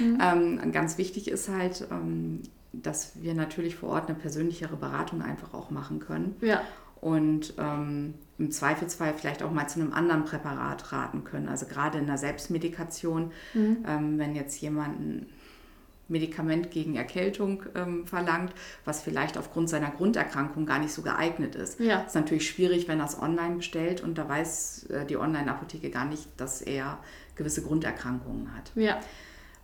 ähm, 0.32 0.72
ganz 0.72 0.96
wichtig 0.96 1.28
ist 1.28 1.48
halt, 1.48 1.88
ähm, 1.90 2.40
dass 2.72 3.22
wir 3.22 3.34
natürlich 3.34 3.76
vor 3.76 3.90
Ort 3.90 4.08
eine 4.08 4.18
persönlichere 4.18 4.76
Beratung 4.76 5.22
einfach 5.22 5.54
auch 5.54 5.70
machen 5.70 6.00
können. 6.00 6.36
Ja 6.40 6.62
und 7.00 7.54
ähm, 7.58 8.14
im 8.38 8.50
Zweifelsfall 8.50 9.14
vielleicht 9.14 9.42
auch 9.42 9.50
mal 9.50 9.68
zu 9.68 9.80
einem 9.80 9.92
anderen 9.92 10.24
Präparat 10.24 10.92
raten 10.92 11.24
können. 11.24 11.48
Also 11.48 11.66
gerade 11.66 11.98
in 11.98 12.06
der 12.06 12.18
Selbstmedikation, 12.18 13.32
mhm. 13.54 13.84
ähm, 13.86 14.18
wenn 14.18 14.34
jetzt 14.34 14.60
jemand 14.60 15.00
ein 15.00 15.26
Medikament 16.08 16.70
gegen 16.70 16.96
Erkältung 16.96 17.64
ähm, 17.74 18.06
verlangt, 18.06 18.54
was 18.84 19.02
vielleicht 19.02 19.36
aufgrund 19.36 19.68
seiner 19.68 19.90
Grunderkrankung 19.90 20.64
gar 20.64 20.78
nicht 20.78 20.92
so 20.92 21.02
geeignet 21.02 21.54
ist. 21.54 21.80
Ja. 21.80 22.00
Ist 22.00 22.14
natürlich 22.14 22.48
schwierig, 22.48 22.88
wenn 22.88 22.98
er 23.00 23.06
es 23.06 23.20
online 23.20 23.56
bestellt 23.56 24.02
und 24.02 24.16
da 24.16 24.26
weiß 24.26 24.84
äh, 24.84 25.04
die 25.04 25.18
Online-Apotheke 25.18 25.90
gar 25.90 26.06
nicht, 26.06 26.28
dass 26.38 26.62
er 26.62 26.98
gewisse 27.36 27.62
Grunderkrankungen 27.62 28.54
hat. 28.56 28.72
Ja. 28.74 29.00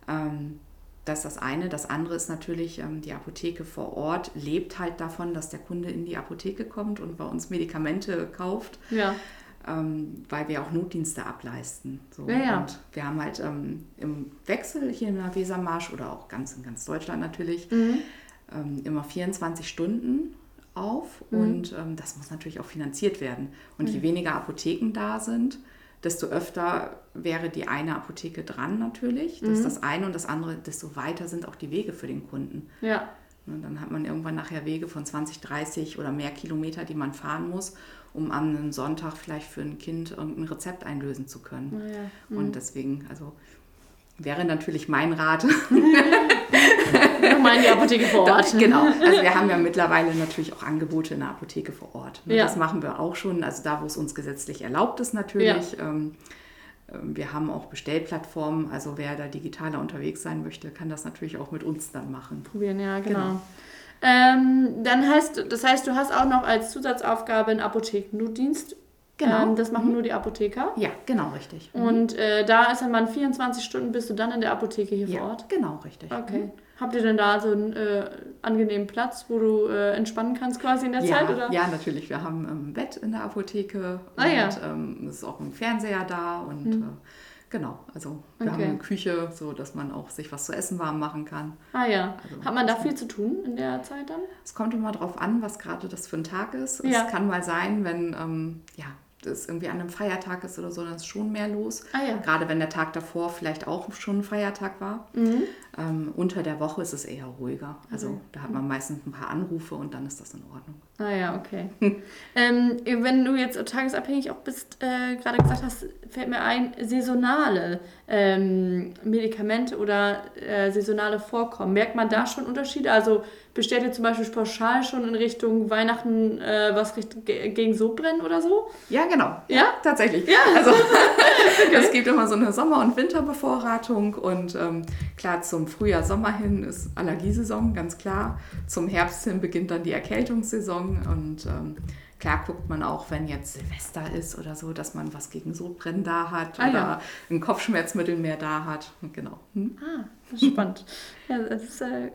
Ähm, 0.07 0.59
das 1.05 1.19
ist 1.19 1.25
das 1.25 1.37
eine. 1.37 1.69
Das 1.69 1.87
andere 1.87 2.15
ist 2.15 2.29
natürlich, 2.29 2.79
ähm, 2.79 3.01
die 3.01 3.13
Apotheke 3.13 3.63
vor 3.63 3.95
Ort 3.95 4.31
lebt 4.33 4.79
halt 4.79 4.99
davon, 4.99 5.33
dass 5.33 5.49
der 5.49 5.59
Kunde 5.59 5.89
in 5.89 6.05
die 6.05 6.17
Apotheke 6.17 6.65
kommt 6.65 6.99
und 6.99 7.15
bei 7.15 7.25
uns 7.25 7.51
Medikamente 7.51 8.27
kauft. 8.35 8.79
Ja. 8.89 9.15
Ähm, 9.67 10.23
weil 10.29 10.47
wir 10.47 10.61
auch 10.61 10.71
Notdienste 10.71 11.25
ableisten. 11.25 11.99
So. 12.11 12.27
Ja, 12.27 12.37
ja. 12.37 12.59
Und 12.59 12.79
wir 12.93 13.07
haben 13.07 13.21
halt 13.21 13.39
ähm, 13.39 13.85
im 13.97 14.31
Wechsel 14.45 14.91
hier 14.91 15.09
in 15.09 15.15
der 15.15 15.33
Wesermarsch 15.33 15.91
oder 15.91 16.11
auch 16.11 16.27
ganz 16.27 16.53
in 16.53 16.61
ganz 16.61 16.85
Deutschland 16.85 17.21
natürlich 17.21 17.69
mhm. 17.71 17.99
immer 18.83 19.03
24 19.03 19.67
Stunden 19.67 20.35
auf 20.75 21.23
mhm. 21.31 21.39
und 21.39 21.75
das 21.95 22.15
muss 22.17 22.29
natürlich 22.29 22.59
auch 22.59 22.65
finanziert 22.65 23.21
werden. 23.21 23.47
Und 23.79 23.89
mhm. 23.89 23.95
je 23.95 24.01
weniger 24.03 24.35
Apotheken 24.35 24.91
da 24.93 25.19
sind, 25.19 25.57
desto 26.05 26.27
öfter 26.27 27.01
wäre 27.13 27.49
die 27.49 27.67
eine 27.67 27.95
Apotheke 27.95 28.43
dran 28.43 28.79
natürlich. 28.79 29.39
Das 29.39 29.49
mhm. 29.49 29.55
ist 29.55 29.65
das 29.65 29.83
eine 29.83 30.05
und 30.05 30.13
das 30.13 30.25
andere, 30.27 30.55
desto 30.55 30.95
weiter 30.95 31.27
sind 31.27 31.47
auch 31.47 31.55
die 31.55 31.71
Wege 31.71 31.91
für 31.91 32.07
den 32.07 32.27
Kunden. 32.27 32.69
Ja. 32.81 33.09
Und 33.47 33.63
dann 33.63 33.81
hat 33.81 33.91
man 33.91 34.05
irgendwann 34.05 34.35
nachher 34.35 34.65
Wege 34.65 34.87
von 34.87 35.05
20, 35.05 35.39
30 35.41 35.99
oder 35.99 36.11
mehr 36.11 36.31
Kilometer, 36.31 36.85
die 36.85 36.95
man 36.95 37.13
fahren 37.13 37.49
muss, 37.49 37.73
um 38.13 38.31
an 38.31 38.55
einem 38.55 38.71
Sonntag 38.71 39.17
vielleicht 39.17 39.47
für 39.47 39.61
ein 39.61 39.77
Kind 39.77 40.11
irgendein 40.11 40.45
Rezept 40.45 40.85
einlösen 40.85 41.27
zu 41.27 41.39
können. 41.39 41.81
Ja. 41.91 42.09
Mhm. 42.29 42.37
Und 42.37 42.55
deswegen, 42.55 43.05
also 43.09 43.33
wäre 44.17 44.45
natürlich 44.45 44.87
mein 44.87 45.11
Rat. 45.13 45.45
Nochmal 47.31 47.57
in 47.57 47.61
die 47.63 47.69
Apotheke 47.69 48.05
vor 48.05 48.29
Ort. 48.29 48.57
genau. 48.57 48.85
Also 48.85 49.21
wir 49.21 49.35
haben 49.35 49.49
ja 49.49 49.57
mittlerweile 49.57 50.13
natürlich 50.15 50.53
auch 50.53 50.63
Angebote 50.63 51.13
in 51.13 51.21
der 51.21 51.29
Apotheke 51.29 51.71
vor 51.71 51.93
Ort. 51.93 52.21
Ne? 52.25 52.35
Ja. 52.35 52.43
Das 52.43 52.55
machen 52.55 52.81
wir 52.81 52.99
auch 52.99 53.15
schon. 53.15 53.43
Also 53.43 53.63
da, 53.63 53.81
wo 53.81 53.85
es 53.85 53.97
uns 53.97 54.15
gesetzlich 54.15 54.61
erlaubt 54.61 54.99
ist 54.99 55.13
natürlich. 55.13 55.73
Ja. 55.73 55.89
Ähm, 55.89 56.15
ähm, 56.91 57.15
wir 57.15 57.33
haben 57.33 57.49
auch 57.49 57.65
Bestellplattformen. 57.65 58.71
Also 58.71 58.97
wer 58.97 59.15
da 59.15 59.27
digitaler 59.27 59.79
unterwegs 59.79 60.21
sein 60.21 60.43
möchte, 60.43 60.69
kann 60.69 60.89
das 60.89 61.05
natürlich 61.05 61.37
auch 61.37 61.51
mit 61.51 61.63
uns 61.63 61.91
dann 61.91 62.11
machen. 62.11 62.43
Probieren, 62.43 62.79
ja, 62.79 62.99
genau. 62.99 63.19
genau. 63.19 63.41
Ähm, 64.01 64.83
dann 64.83 65.09
heißt, 65.09 65.45
das 65.49 65.63
heißt, 65.63 65.87
du 65.87 65.95
hast 65.95 66.13
auch 66.13 66.25
noch 66.25 66.43
als 66.43 66.71
Zusatzaufgabe 66.71 67.51
einen 67.51 67.61
Apothekendienst 67.61 68.75
Genau. 69.17 69.43
Ähm, 69.43 69.55
das 69.55 69.71
machen 69.71 69.87
mhm. 69.87 69.93
nur 69.93 70.01
die 70.01 70.11
Apotheker. 70.11 70.73
Ja, 70.75 70.89
genau, 71.05 71.29
richtig. 71.29 71.71
Mhm. 71.73 71.81
Und 71.81 72.17
äh, 72.17 72.45
da 72.45 72.71
ist 72.71 72.81
dann 72.81 72.91
mal 72.91 73.07
24 73.07 73.63
Stunden, 73.63 73.91
bist 73.91 74.09
du 74.09 74.13
dann 74.13 74.31
in 74.31 74.41
der 74.41 74.51
Apotheke 74.51 74.93
hier 74.93 75.07
ja, 75.07 75.19
vor 75.19 75.29
Ort? 75.29 75.49
Genau, 75.49 75.79
richtig. 75.85 76.11
Okay. 76.11 76.39
Mhm. 76.39 76.51
Habt 76.79 76.93
ihr 76.93 77.01
denn 77.01 77.15
da 77.15 77.39
so 77.39 77.51
einen 77.51 77.71
äh, 77.71 78.09
angenehmen 78.41 78.85
Platz, 78.85 79.25
wo 79.29 79.39
du 79.39 79.67
äh, 79.67 79.93
entspannen 79.95 80.37
kannst 80.37 80.59
quasi 80.59 80.87
in 80.87 80.91
der 80.91 81.03
ja, 81.05 81.15
Zeit? 81.15 81.29
Oder? 81.29 81.49
Ja, 81.51 81.67
natürlich. 81.67 82.09
Wir 82.09 82.21
haben 82.21 82.45
ein 82.45 82.51
ähm, 82.51 82.73
Bett 82.73 82.97
in 82.97 83.11
der 83.11 83.23
Apotheke 83.23 84.01
ah, 84.17 84.23
und 84.23 84.31
ja. 84.31 84.49
ähm, 84.63 85.07
es 85.07 85.17
ist 85.17 85.23
auch 85.23 85.39
ein 85.39 85.53
Fernseher 85.53 86.03
da 86.05 86.39
und 86.39 86.65
mhm. 86.65 86.83
äh, 86.83 86.85
genau, 87.49 87.79
also 87.93 88.21
wir 88.39 88.47
okay. 88.47 88.53
haben 88.53 88.63
eine 88.63 88.77
Küche, 88.77 89.29
so 89.33 89.53
dass 89.53 89.73
man 89.73 89.93
auch 89.93 90.09
sich 90.09 90.33
was 90.33 90.45
zu 90.45 90.51
essen 90.51 90.77
warm 90.77 90.99
machen 90.99 91.23
kann. 91.23 91.53
Ah 91.71 91.85
ja. 91.85 92.15
Also, 92.23 92.43
Hat 92.43 92.53
man 92.53 92.67
da 92.67 92.75
viel 92.75 92.95
zu 92.95 93.07
tun 93.07 93.37
in 93.45 93.55
der 93.55 93.81
Zeit 93.83 94.09
dann? 94.09 94.19
Es 94.43 94.53
kommt 94.53 94.73
immer 94.73 94.91
darauf 94.91 95.17
an, 95.17 95.41
was 95.41 95.59
gerade 95.59 95.87
das 95.87 96.07
für 96.07 96.17
ein 96.17 96.25
Tag 96.25 96.53
ist. 96.55 96.83
Ja. 96.83 97.05
Es 97.05 97.11
kann 97.11 97.25
mal 97.27 97.41
sein, 97.41 97.85
wenn 97.85 98.13
ähm, 98.19 98.61
ja, 98.75 98.87
es 99.25 99.47
irgendwie 99.47 99.67
an 99.67 99.79
einem 99.79 99.89
Feiertag 99.89 100.43
ist 100.43 100.57
oder 100.59 100.71
so, 100.71 100.83
dann 100.83 100.95
ist 100.95 101.05
schon 101.05 101.31
mehr 101.31 101.47
los. 101.47 101.83
Ah, 101.93 102.07
ja. 102.07 102.17
Gerade 102.17 102.47
wenn 102.47 102.59
der 102.59 102.69
Tag 102.69 102.93
davor 102.93 103.29
vielleicht 103.29 103.67
auch 103.67 103.91
schon 103.93 104.19
ein 104.19 104.23
Feiertag 104.23 104.79
war. 104.81 105.07
Mhm. 105.13 105.43
Ähm, 105.77 106.13
unter 106.15 106.41
der 106.41 106.59
Woche 106.59 106.81
ist 106.81 106.93
es 106.93 107.05
eher 107.05 107.25
ruhiger. 107.25 107.77
Also 107.91 108.09
mhm. 108.09 108.21
da 108.31 108.41
hat 108.41 108.51
man 108.51 108.67
meistens 108.67 109.05
ein 109.05 109.11
paar 109.11 109.29
Anrufe 109.29 109.75
und 109.75 109.93
dann 109.93 110.05
ist 110.05 110.21
das 110.21 110.33
in 110.33 110.41
Ordnung. 110.53 110.75
Ah 110.97 111.11
ja, 111.11 111.35
okay. 111.35 111.69
ähm, 112.35 112.77
wenn 112.85 113.25
du 113.25 113.35
jetzt 113.35 113.63
tagesabhängig 113.67 114.31
auch 114.31 114.37
bist, 114.37 114.77
äh, 114.81 115.17
gerade 115.17 115.37
gesagt 115.37 115.63
hast, 115.63 115.85
fällt 116.09 116.29
mir 116.29 116.41
ein, 116.41 116.73
saisonale 116.81 117.81
ähm, 118.07 118.93
Medikamente 119.03 119.77
oder 119.77 120.21
äh, 120.37 120.71
saisonale 120.71 121.19
Vorkommen. 121.19 121.73
Merkt 121.73 121.95
man 121.95 122.07
da 122.07 122.25
schon 122.25 122.45
Unterschiede? 122.45 122.91
Also 122.91 123.23
bestellt 123.55 123.83
ihr 123.83 123.91
zum 123.93 124.03
Beispiel 124.03 124.25
pauschal 124.25 124.83
schon 124.83 125.07
in 125.07 125.15
Richtung 125.15 125.69
Weihnachten 125.71 126.39
äh, 126.39 126.71
was 126.75 126.93
gegen 127.25 127.73
Sodbrennen 127.73 128.21
oder 128.21 128.41
so? 128.41 128.69
Ja, 128.89 129.05
genau. 129.05 129.41
Ja, 129.47 129.73
tatsächlich. 129.81 130.27
Ja. 130.27 130.39
Also 130.55 130.71
okay. 130.71 131.73
es 131.73 131.91
gibt 131.91 132.05
immer 132.05 132.27
so 132.27 132.35
eine 132.35 132.53
Sommer- 132.53 132.81
und 132.81 132.95
Winterbevorratung 132.97 134.13
und 134.13 134.53
ähm, 134.55 134.85
klar 135.17 135.41
zum 135.41 135.67
Frühjahr, 135.67 136.03
Sommer 136.03 136.37
hin 136.37 136.63
ist 136.63 136.89
Allergiesaison, 136.95 137.73
ganz 137.73 137.97
klar. 137.97 138.39
Zum 138.67 138.89
Herbst 138.89 139.23
hin 139.23 139.39
beginnt 139.41 139.71
dann 139.71 139.83
die 139.83 139.93
Erkältungssaison 139.93 140.99
und 141.09 141.45
ähm, 141.47 141.77
Klar 142.17 142.43
guckt 142.47 142.69
man 142.69 142.81
auch, 142.81 143.11
wenn 143.11 143.27
jetzt 143.27 143.53
Silvester 143.53 144.11
ist 144.17 144.39
oder 144.39 144.55
so, 144.55 144.71
dass 144.71 144.93
man 144.95 145.13
was 145.13 145.29
gegen 145.29 145.53
Sodbrennen 145.53 146.03
da 146.03 146.31
hat 146.31 146.59
ah, 146.59 146.69
oder 146.69 146.73
ja. 146.73 147.01
ein 147.29 147.41
Kopfschmerzmittel 147.41 148.15
mehr 148.15 148.37
da 148.37 148.63
hat. 148.63 148.89
Genau. 149.13 149.37
Hm? 149.53 149.77
Ah, 149.81 150.05
das 150.31 150.41
ist 150.41 150.47
spannend. 150.47 150.85
ja, 151.27 151.39
das 151.39 151.63
ist 151.63 151.81
äh, 151.81 152.11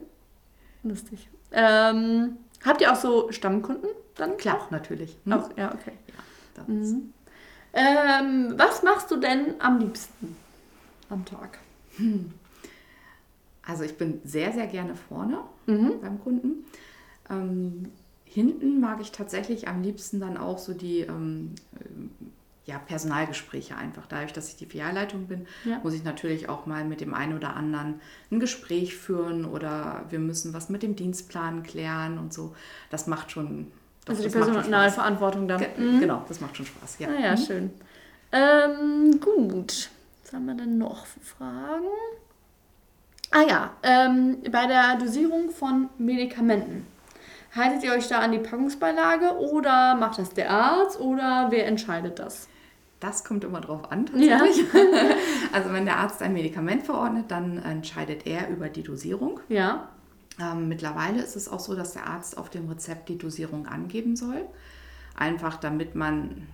lustig. 0.82 1.28
Ähm, 1.52 2.38
habt 2.64 2.80
ihr 2.80 2.92
auch 2.92 2.96
so 2.96 3.30
Stammkunden 3.32 3.90
dann? 4.16 4.36
Klar, 4.36 4.62
auch? 4.62 4.70
natürlich. 4.70 5.16
Hm? 5.24 5.32
Auch, 5.32 5.56
ja, 5.56 5.74
okay. 5.74 5.92
Ja, 6.56 6.64
mhm. 6.66 7.12
ähm, 7.72 8.54
was 8.56 8.82
machst 8.82 9.10
du 9.10 9.16
denn 9.16 9.54
am 9.58 9.78
liebsten 9.78 10.36
am 11.08 11.24
Tag? 11.24 11.58
Hm. 11.96 12.32
Also 13.62 13.84
ich 13.84 13.96
bin 13.96 14.20
sehr, 14.24 14.52
sehr 14.52 14.66
gerne 14.66 14.94
vorne 14.96 15.38
mhm. 15.66 16.00
beim 16.00 16.20
Kunden. 16.20 16.64
Ähm, 17.28 17.92
hinten 18.24 18.80
mag 18.80 19.00
ich 19.00 19.12
tatsächlich 19.12 19.68
am 19.68 19.82
liebsten 19.82 20.20
dann 20.20 20.36
auch 20.36 20.58
so 20.58 20.72
die 20.72 21.00
ähm, 21.00 21.54
ja, 22.70 22.78
Personalgespräche 22.78 23.76
einfach. 23.76 24.06
Dadurch, 24.06 24.32
dass 24.32 24.48
ich 24.48 24.56
die 24.56 24.66
Filialleitung 24.66 25.26
bin, 25.26 25.46
ja. 25.64 25.80
muss 25.82 25.92
ich 25.92 26.04
natürlich 26.04 26.48
auch 26.48 26.66
mal 26.66 26.84
mit 26.84 27.00
dem 27.00 27.14
einen 27.14 27.36
oder 27.36 27.56
anderen 27.56 28.00
ein 28.30 28.38
Gespräch 28.38 28.96
führen 28.96 29.44
oder 29.44 30.04
wir 30.08 30.20
müssen 30.20 30.54
was 30.54 30.68
mit 30.68 30.84
dem 30.84 30.94
Dienstplan 30.94 31.64
klären 31.64 32.18
und 32.18 32.32
so. 32.32 32.54
Das 32.88 33.08
macht 33.08 33.32
schon. 33.32 33.72
Doch, 34.04 34.14
also 34.14 34.22
die 34.22 34.28
Personalverantwortung 34.28 35.48
dann. 35.48 35.58
Ge 35.58 35.68
mhm. 35.76 36.00
Genau, 36.00 36.24
das 36.28 36.40
macht 36.40 36.56
schon 36.56 36.66
Spaß. 36.66 36.98
Ja, 37.00 37.08
ah, 37.08 37.20
ja 37.20 37.32
mhm. 37.32 37.36
schön. 37.38 37.70
Ähm, 38.30 39.20
gut. 39.20 39.90
Was 40.22 40.32
haben 40.32 40.46
wir 40.46 40.54
denn 40.54 40.78
noch 40.78 41.06
für 41.06 41.20
Fragen? 41.20 41.88
Ah 43.32 43.42
ja, 43.48 43.70
ähm, 43.82 44.38
bei 44.50 44.66
der 44.66 44.96
Dosierung 44.96 45.50
von 45.50 45.88
Medikamenten. 45.98 46.86
Haltet 47.54 47.82
ihr 47.82 47.92
euch 47.92 48.06
da 48.06 48.20
an 48.20 48.30
die 48.30 48.38
Packungsbeilage 48.38 49.36
oder 49.38 49.96
macht 49.96 50.20
das 50.20 50.30
der 50.30 50.50
Arzt 50.50 51.00
oder 51.00 51.48
wer 51.50 51.66
entscheidet 51.66 52.20
das? 52.20 52.48
Das 53.00 53.24
kommt 53.24 53.44
immer 53.44 53.62
drauf 53.62 53.90
an, 53.90 54.06
tatsächlich. 54.06 54.58
Ja. 54.72 54.80
also 55.52 55.72
wenn 55.72 55.86
der 55.86 55.96
Arzt 55.96 56.22
ein 56.22 56.34
Medikament 56.34 56.84
verordnet, 56.84 57.30
dann 57.30 57.58
entscheidet 57.58 58.26
er 58.26 58.50
über 58.50 58.68
die 58.68 58.82
Dosierung. 58.82 59.40
Ja. 59.48 59.88
Ähm, 60.38 60.68
mittlerweile 60.68 61.22
ist 61.22 61.34
es 61.34 61.48
auch 61.48 61.60
so, 61.60 61.74
dass 61.74 61.94
der 61.94 62.06
Arzt 62.06 62.36
auf 62.36 62.50
dem 62.50 62.68
Rezept 62.68 63.08
die 63.08 63.16
Dosierung 63.16 63.66
angeben 63.66 64.16
soll. 64.16 64.44
Einfach 65.16 65.56
damit 65.56 65.94
man 65.94 66.46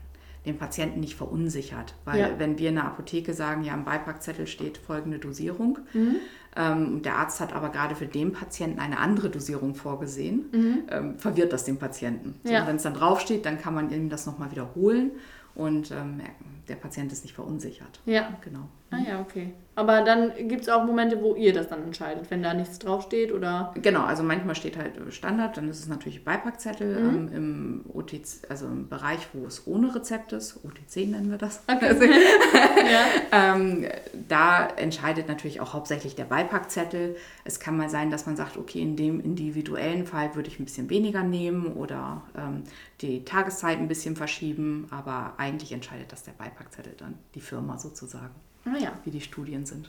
den 0.46 0.56
Patienten 0.56 1.00
nicht 1.00 1.16
verunsichert. 1.16 1.94
Weil 2.04 2.20
ja. 2.20 2.30
wenn 2.38 2.59
wir 2.59 2.68
in 2.68 2.76
der 2.76 2.85
Apotheke 2.85 3.35
sagen, 3.35 3.64
ja, 3.64 3.74
am 3.74 3.85
Beipackzettel 3.85 4.46
steht 4.46 4.78
folgende 4.78 5.18
Dosierung, 5.18 5.80
mhm. 5.92 6.16
ähm, 6.54 7.02
der 7.02 7.16
Arzt 7.16 7.40
hat 7.40 7.52
aber 7.52 7.70
gerade 7.70 7.96
für 7.96 8.06
den 8.06 8.32
Patienten 8.32 8.78
eine 8.78 8.98
andere 8.98 9.28
Dosierung 9.28 9.74
vorgesehen, 9.74 10.44
mhm. 10.52 10.82
ähm, 10.90 11.18
verwirrt 11.18 11.52
das 11.52 11.64
den 11.64 11.78
Patienten. 11.78 12.37
So, 12.44 12.52
ja. 12.52 12.64
Wenn 12.66 12.76
es 12.76 12.85
dann 12.85 12.94
draufsteht, 12.94 13.44
dann 13.44 13.61
kann 13.61 13.74
man 13.74 13.90
ihm 13.90 14.09
das 14.09 14.26
nochmal 14.26 14.52
wiederholen 14.52 15.11
und 15.57 15.90
ähm, 15.90 16.21
der 16.69 16.77
Patient 16.77 17.11
ist 17.12 17.25
nicht 17.25 17.35
verunsichert. 17.35 18.01
Ja. 18.05 18.37
Genau. 18.42 18.69
Ah 18.90 18.99
ja, 18.99 19.20
okay. 19.20 19.53
Aber 19.79 20.01
dann 20.01 20.33
gibt 20.49 20.62
es 20.62 20.68
auch 20.70 20.85
Momente, 20.85 21.20
wo 21.20 21.35
ihr 21.35 21.53
das 21.53 21.68
dann 21.68 21.83
entscheidet, 21.83 22.31
wenn 22.31 22.42
da 22.42 22.55
nichts 22.55 22.79
draufsteht 22.79 23.31
oder? 23.31 23.75
Genau, 23.83 24.05
also 24.05 24.22
manchmal 24.22 24.55
steht 24.55 24.79
halt 24.79 24.94
Standard, 25.11 25.59
dann 25.59 25.68
ist 25.68 25.81
es 25.81 25.87
natürlich 25.87 26.25
Beipackzettel 26.25 26.99
mhm. 26.99 27.14
ähm, 27.14 27.31
im 27.35 27.85
OTC, 27.92 28.49
also 28.49 28.66
im 28.66 28.88
Bereich, 28.88 29.29
wo 29.35 29.44
es 29.44 29.66
ohne 29.66 29.94
Rezept 29.94 30.33
ist, 30.33 30.64
OTC 30.64 31.09
nennen 31.09 31.31
wir 31.31 31.37
das. 31.37 31.62
Okay. 31.66 31.88
Also, 31.88 32.05
ja. 32.05 33.55
ähm, 33.55 33.87
da 34.29 34.66
entscheidet 34.66 35.29
natürlich 35.29 35.61
auch 35.61 35.75
hauptsächlich 35.75 36.14
der 36.14 36.25
Beipackzettel. 36.25 37.16
Es 37.44 37.61
kann 37.61 37.77
mal 37.77 37.90
sein, 37.90 38.11
dass 38.11 38.25
man 38.25 38.37
sagt, 38.37 38.57
okay, 38.57 38.81
in 38.81 38.96
dem 38.96 39.20
individuellen 39.20 40.07
Fall 40.07 40.35
würde 40.35 40.49
ich 40.49 40.59
ein 40.59 40.64
bisschen 40.64 40.88
weniger 40.88 41.22
nehmen 41.22 41.75
oder 41.75 42.22
ähm, 42.35 42.62
die 43.03 43.27
Tageszeit 43.27 43.79
ein 43.79 43.88
bisschen 43.88 44.16
verschieben, 44.16 44.87
aber 44.90 45.35
eigentlich 45.37 45.72
entscheidet 45.72 46.12
das 46.12 46.22
der 46.22 46.33
Beipackzettel 46.33 46.94
dann, 46.96 47.18
die 47.35 47.42
Firma 47.42 47.77
sozusagen. 47.77 48.35
Ah 48.66 48.79
ja. 48.79 48.92
Wie 49.05 49.11
die 49.11 49.20
Studien 49.20 49.64
sind. 49.64 49.88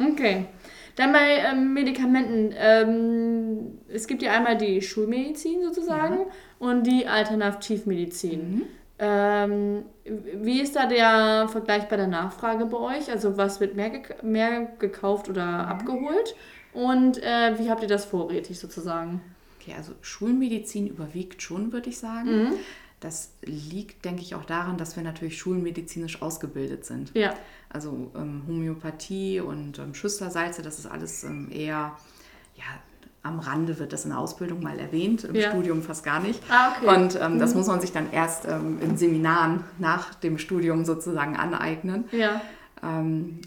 Okay. 0.00 0.46
Dann 0.96 1.12
bei 1.12 1.36
ähm, 1.50 1.74
Medikamenten. 1.74 2.54
Ähm, 2.56 3.78
es 3.88 4.06
gibt 4.06 4.22
ja 4.22 4.32
einmal 4.32 4.56
die 4.56 4.80
Schulmedizin 4.80 5.62
sozusagen 5.62 6.20
ja. 6.20 6.26
und 6.58 6.84
die 6.84 7.06
Alternativmedizin. 7.06 8.50
Mhm. 8.50 8.62
Ähm, 8.98 9.82
wie 10.04 10.62
ist 10.62 10.74
da 10.74 10.86
der 10.86 11.48
Vergleich 11.48 11.86
bei 11.88 11.96
der 11.96 12.06
Nachfrage 12.06 12.64
bei 12.64 12.78
euch? 12.78 13.10
Also 13.10 13.36
was 13.36 13.60
wird 13.60 13.76
mehr, 13.76 13.90
gek 13.90 14.22
mehr 14.22 14.70
gekauft 14.78 15.28
oder 15.28 15.44
mhm. 15.44 15.68
abgeholt? 15.68 16.34
Und 16.72 17.22
äh, 17.22 17.58
wie 17.58 17.70
habt 17.70 17.82
ihr 17.82 17.88
das 17.88 18.06
vorrätig 18.06 18.58
sozusagen? 18.58 19.20
Okay, 19.60 19.74
also 19.76 19.92
Schulmedizin 20.00 20.86
überwiegt 20.86 21.42
schon, 21.42 21.72
würde 21.72 21.90
ich 21.90 21.98
sagen. 21.98 22.44
Mhm. 22.44 22.52
Das 23.00 23.30
liegt, 23.42 24.04
denke 24.04 24.22
ich, 24.22 24.34
auch 24.34 24.44
daran, 24.44 24.78
dass 24.78 24.96
wir 24.96 25.02
natürlich 25.02 25.38
schulmedizinisch 25.38 26.22
ausgebildet 26.22 26.84
sind. 26.86 27.12
Ja. 27.14 27.34
Also 27.68 28.10
ähm, 28.16 28.42
Homöopathie 28.46 29.40
und 29.40 29.78
ähm, 29.78 29.94
Schüsslersalze, 29.94 30.62
das 30.62 30.78
ist 30.78 30.86
alles 30.86 31.24
ähm, 31.24 31.50
eher, 31.52 31.96
ja, 32.54 32.64
am 33.22 33.40
Rande 33.40 33.78
wird 33.78 33.92
das 33.92 34.04
in 34.04 34.10
der 34.10 34.20
Ausbildung 34.20 34.62
mal 34.62 34.78
erwähnt, 34.78 35.24
im 35.24 35.34
ja. 35.34 35.50
Studium 35.50 35.82
fast 35.82 36.04
gar 36.04 36.20
nicht. 36.20 36.40
Ah, 36.48 36.74
okay. 36.76 36.96
Und 36.96 37.20
ähm, 37.20 37.34
mhm. 37.34 37.38
das 37.38 37.54
muss 37.54 37.66
man 37.66 37.80
sich 37.80 37.92
dann 37.92 38.12
erst 38.12 38.46
ähm, 38.46 38.78
in 38.80 38.96
Seminaren 38.96 39.64
nach 39.78 40.14
dem 40.14 40.38
Studium 40.38 40.84
sozusagen 40.84 41.36
aneignen. 41.36 42.04
Ja. 42.12 42.40
Ähm, 42.82 43.40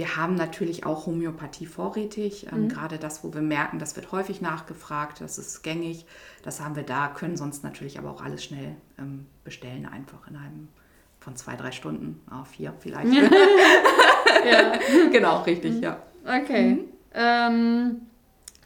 wir 0.00 0.16
haben 0.16 0.34
natürlich 0.34 0.86
auch 0.86 1.04
Homöopathie 1.04 1.66
vorrätig. 1.66 2.46
Ähm, 2.50 2.62
mhm. 2.62 2.68
Gerade 2.70 2.96
das, 2.96 3.22
wo 3.22 3.34
wir 3.34 3.42
merken, 3.42 3.78
das 3.78 3.96
wird 3.96 4.12
häufig 4.12 4.40
nachgefragt, 4.40 5.20
das 5.20 5.36
ist 5.36 5.60
gängig. 5.60 6.06
Das 6.42 6.62
haben 6.62 6.74
wir 6.74 6.84
da, 6.84 7.08
können 7.08 7.36
sonst 7.36 7.62
natürlich 7.64 7.98
aber 7.98 8.10
auch 8.10 8.22
alles 8.22 8.42
schnell 8.42 8.76
ähm, 8.98 9.26
bestellen, 9.44 9.84
einfach 9.84 10.26
in 10.26 10.36
einem 10.36 10.68
von 11.18 11.36
zwei, 11.36 11.54
drei 11.54 11.70
Stunden, 11.70 12.18
ah, 12.30 12.44
vier 12.44 12.72
vielleicht. 12.80 13.12
ja. 14.50 14.72
genau, 15.12 15.42
richtig, 15.42 15.74
mhm. 15.74 15.82
ja. 15.82 16.02
Okay. 16.24 16.76
Mhm. 16.76 16.84
Ähm, 17.12 18.00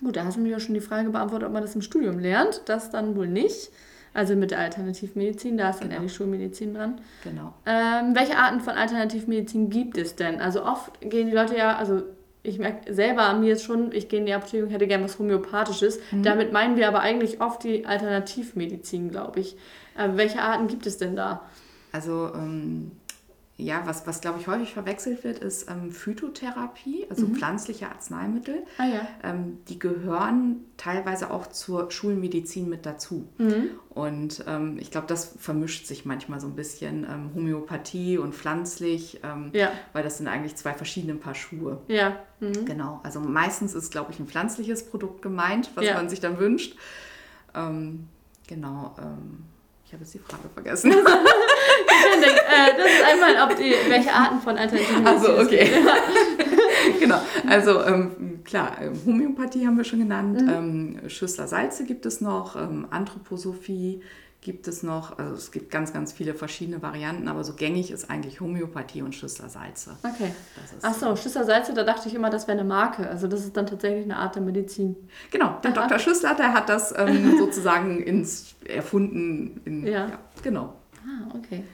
gut, 0.01 0.15
da 0.15 0.27
hast 0.27 0.37
du 0.37 0.41
mir 0.41 0.51
ja 0.51 0.61
schon 0.61 0.75
die 0.75 0.81
Frage 0.81 1.11
beantwortet, 1.11 1.49
ob 1.49 1.53
man 1.53 1.63
das 1.63 1.75
im 1.75 1.83
Studium 1.83 2.21
lernt. 2.21 2.63
Das 2.67 2.91
dann 2.91 3.17
wohl 3.17 3.27
nicht. 3.27 3.73
Also 4.15 4.37
mit 4.37 4.53
der 4.53 4.61
Alternativmedizin, 4.61 5.59
da 5.59 5.71
ist 5.71 5.81
dann 5.81 5.89
genau. 5.89 6.01
eher 6.01 6.07
die 6.07 6.15
Schulmedizin 6.15 6.75
dran. 6.75 7.01
Genau. 7.25 7.53
Ähm, 7.67 8.15
welche 8.15 8.37
Arten 8.37 8.61
von 8.61 8.75
Alternativmedizin 8.75 9.71
gibt 9.71 9.99
es 9.99 10.15
denn? 10.15 10.41
Also 10.41 10.65
oft 10.65 11.01
gehen 11.01 11.27
die 11.27 11.35
Leute 11.35 11.57
ja, 11.57 11.77
also 11.77 12.03
ich 12.45 12.59
merke 12.59 12.95
selber 12.95 13.23
an 13.23 13.41
mir 13.41 13.55
ist 13.55 13.65
schon, 13.65 13.91
ich 13.91 14.09
gehe 14.09 14.21
in 14.21 14.27
die 14.27 14.33
Apotheke 14.33 14.65
und 14.65 14.71
hätte 14.71 14.87
gerne 14.87 15.05
was 15.05 15.19
Homöopathisches. 15.19 15.99
Mhm. 16.13 16.23
Damit 16.23 16.53
meinen 16.53 16.77
wir 16.77 16.87
aber 16.87 17.01
eigentlich 17.01 17.41
oft 17.41 17.65
die 17.65 17.87
Alternativmedizin, 17.87 19.11
glaube 19.11 19.41
ich. 19.41 19.57
Äh, 19.99 20.11
welche 20.15 20.41
Arten 20.41 20.69
gibt 20.69 20.87
es 20.87 20.97
denn 20.97 21.17
da? 21.17 21.43
Also 21.91 22.31
ähm, 22.35 22.93
ja, 23.57 23.83
was, 23.85 24.05
was 24.07 24.21
glaube 24.21 24.41
ich 24.41 24.49
häufig 24.49 24.73
verwechselt 24.73 25.23
wird, 25.23 25.39
ist 25.39 25.71
ähm, 25.71 25.93
Phytotherapie, 25.93 27.07
also 27.09 27.27
mhm. 27.27 27.37
pflanzliche 27.37 27.89
Arzneimittel. 27.89 28.65
Ah, 28.79 28.87
ja. 28.87 29.07
ähm, 29.23 29.59
die 29.69 29.79
gehören 29.79 30.65
teilweise 30.77 31.31
auch 31.31 31.47
zur 31.47 31.89
Schulmedizin 31.93 32.69
mit 32.69 32.85
dazu. 32.85 33.29
Mhm. 33.39 33.71
Und 33.91 34.45
ähm, 34.49 34.77
ich 34.81 34.91
glaube, 34.91 35.07
das 35.07 35.37
vermischt 35.39 35.87
sich 35.87 36.05
manchmal 36.05 36.41
so 36.41 36.49
ein 36.49 36.57
bisschen 36.57 37.05
ähm, 37.05 37.31
Homöopathie 37.33 38.19
und 38.19 38.35
pflanzlich, 38.35 39.21
ähm, 39.23 39.51
ja. 39.53 39.71
weil 39.93 40.03
das 40.03 40.19
sind 40.19 40.27
eigentlich 40.27 40.57
zwei 40.57 40.75
verschiedene 40.75 41.15
Paar 41.15 41.37
Schuhe. 41.37 41.81
Ja. 41.87 42.19
Mhm. 42.41 42.65
Genau. 42.65 43.01
Also 43.05 43.21
meistens 43.21 43.75
ist, 43.75 43.93
glaube 43.93 44.11
ich, 44.11 44.19
ein 44.19 44.27
pflanzliches 44.27 44.91
Produkt 44.91 45.23
gemeint, 45.23 45.71
was 45.77 45.85
ja. 45.85 45.95
man 45.95 46.09
sich 46.09 46.19
dann 46.19 46.41
wünscht. 46.41 46.77
Ähm, 47.55 48.09
genau. 48.49 48.97
Ich 49.95 49.97
habe 49.97 50.05
jetzt 50.05 50.15
die 50.15 50.19
Frage 50.19 50.49
vergessen. 50.53 50.93
äh, 50.93 52.77
das 52.77 52.87
ist 52.87 53.05
einmal, 53.05 53.49
ob 53.49 53.57
die, 53.57 53.73
welche 53.89 54.13
Arten 54.13 54.41
von 54.41 54.57
Alternativen 54.57 55.07
Also, 55.07 55.39
okay. 55.39 55.69
genau. 57.01 57.21
Also, 57.49 57.83
ähm, 57.85 58.41
klar, 58.45 58.79
ähm, 58.81 58.93
Homöopathie 59.07 59.67
haben 59.67 59.77
wir 59.77 59.85
schon 59.85 60.01
genannt. 60.01 60.41
Mhm. 60.41 60.49
Ähm, 60.49 61.09
Schüssler 61.09 61.47
Salze 61.47 61.85
gibt 61.85 62.07
es 62.07 62.21
noch. 62.21 62.57
Ähm, 62.57 62.87
Anthroposophie 62.91 64.03
gibt 64.45 64.69
es 64.69 64.85
noch. 64.85 65.19
Also, 65.19 65.35
es 65.35 65.51
gibt 65.51 65.71
ganz, 65.71 65.93
ganz 65.93 66.13
viele 66.13 66.35
verschiedene 66.35 66.81
Varianten, 66.83 67.27
aber 67.27 67.43
so 67.43 67.55
gängig 67.55 67.91
ist 67.91 68.09
eigentlich 68.09 68.41
Homöopathie 68.41 69.03
und 69.03 69.15
Schüssler 69.15 69.49
Salze. 69.49 69.97
Okay. 70.05 70.33
Achso, 70.83 71.17
Schüssler 71.17 71.45
Salze, 71.45 71.75
da 71.75 71.83
dachte 71.83 72.09
ich 72.09 72.15
immer, 72.15 72.31
das 72.31 72.47
wäre 72.47 72.59
eine 72.59 72.69
Marke. 72.69 73.09
Also, 73.09 73.27
das 73.27 73.41
ist 73.41 73.57
dann 73.57 73.67
tatsächlich 73.67 74.05
eine 74.05 74.17
Art 74.17 74.37
der 74.37 74.43
Medizin. 74.43 74.97
Genau, 75.33 75.59
der. 75.65 75.73
Dr. 75.73 75.99
Schüssler, 75.99 76.35
der 76.35 76.53
hat 76.53 76.69
das 76.69 76.95
ähm, 76.97 77.37
sozusagen 77.39 78.01
ins, 78.01 78.55
erfunden. 78.65 79.61
In, 79.65 79.87
ja. 79.87 80.09
ja, 80.09 80.19
genau. 80.43 80.75
Ah, 81.05 81.35
okay. 81.35 81.65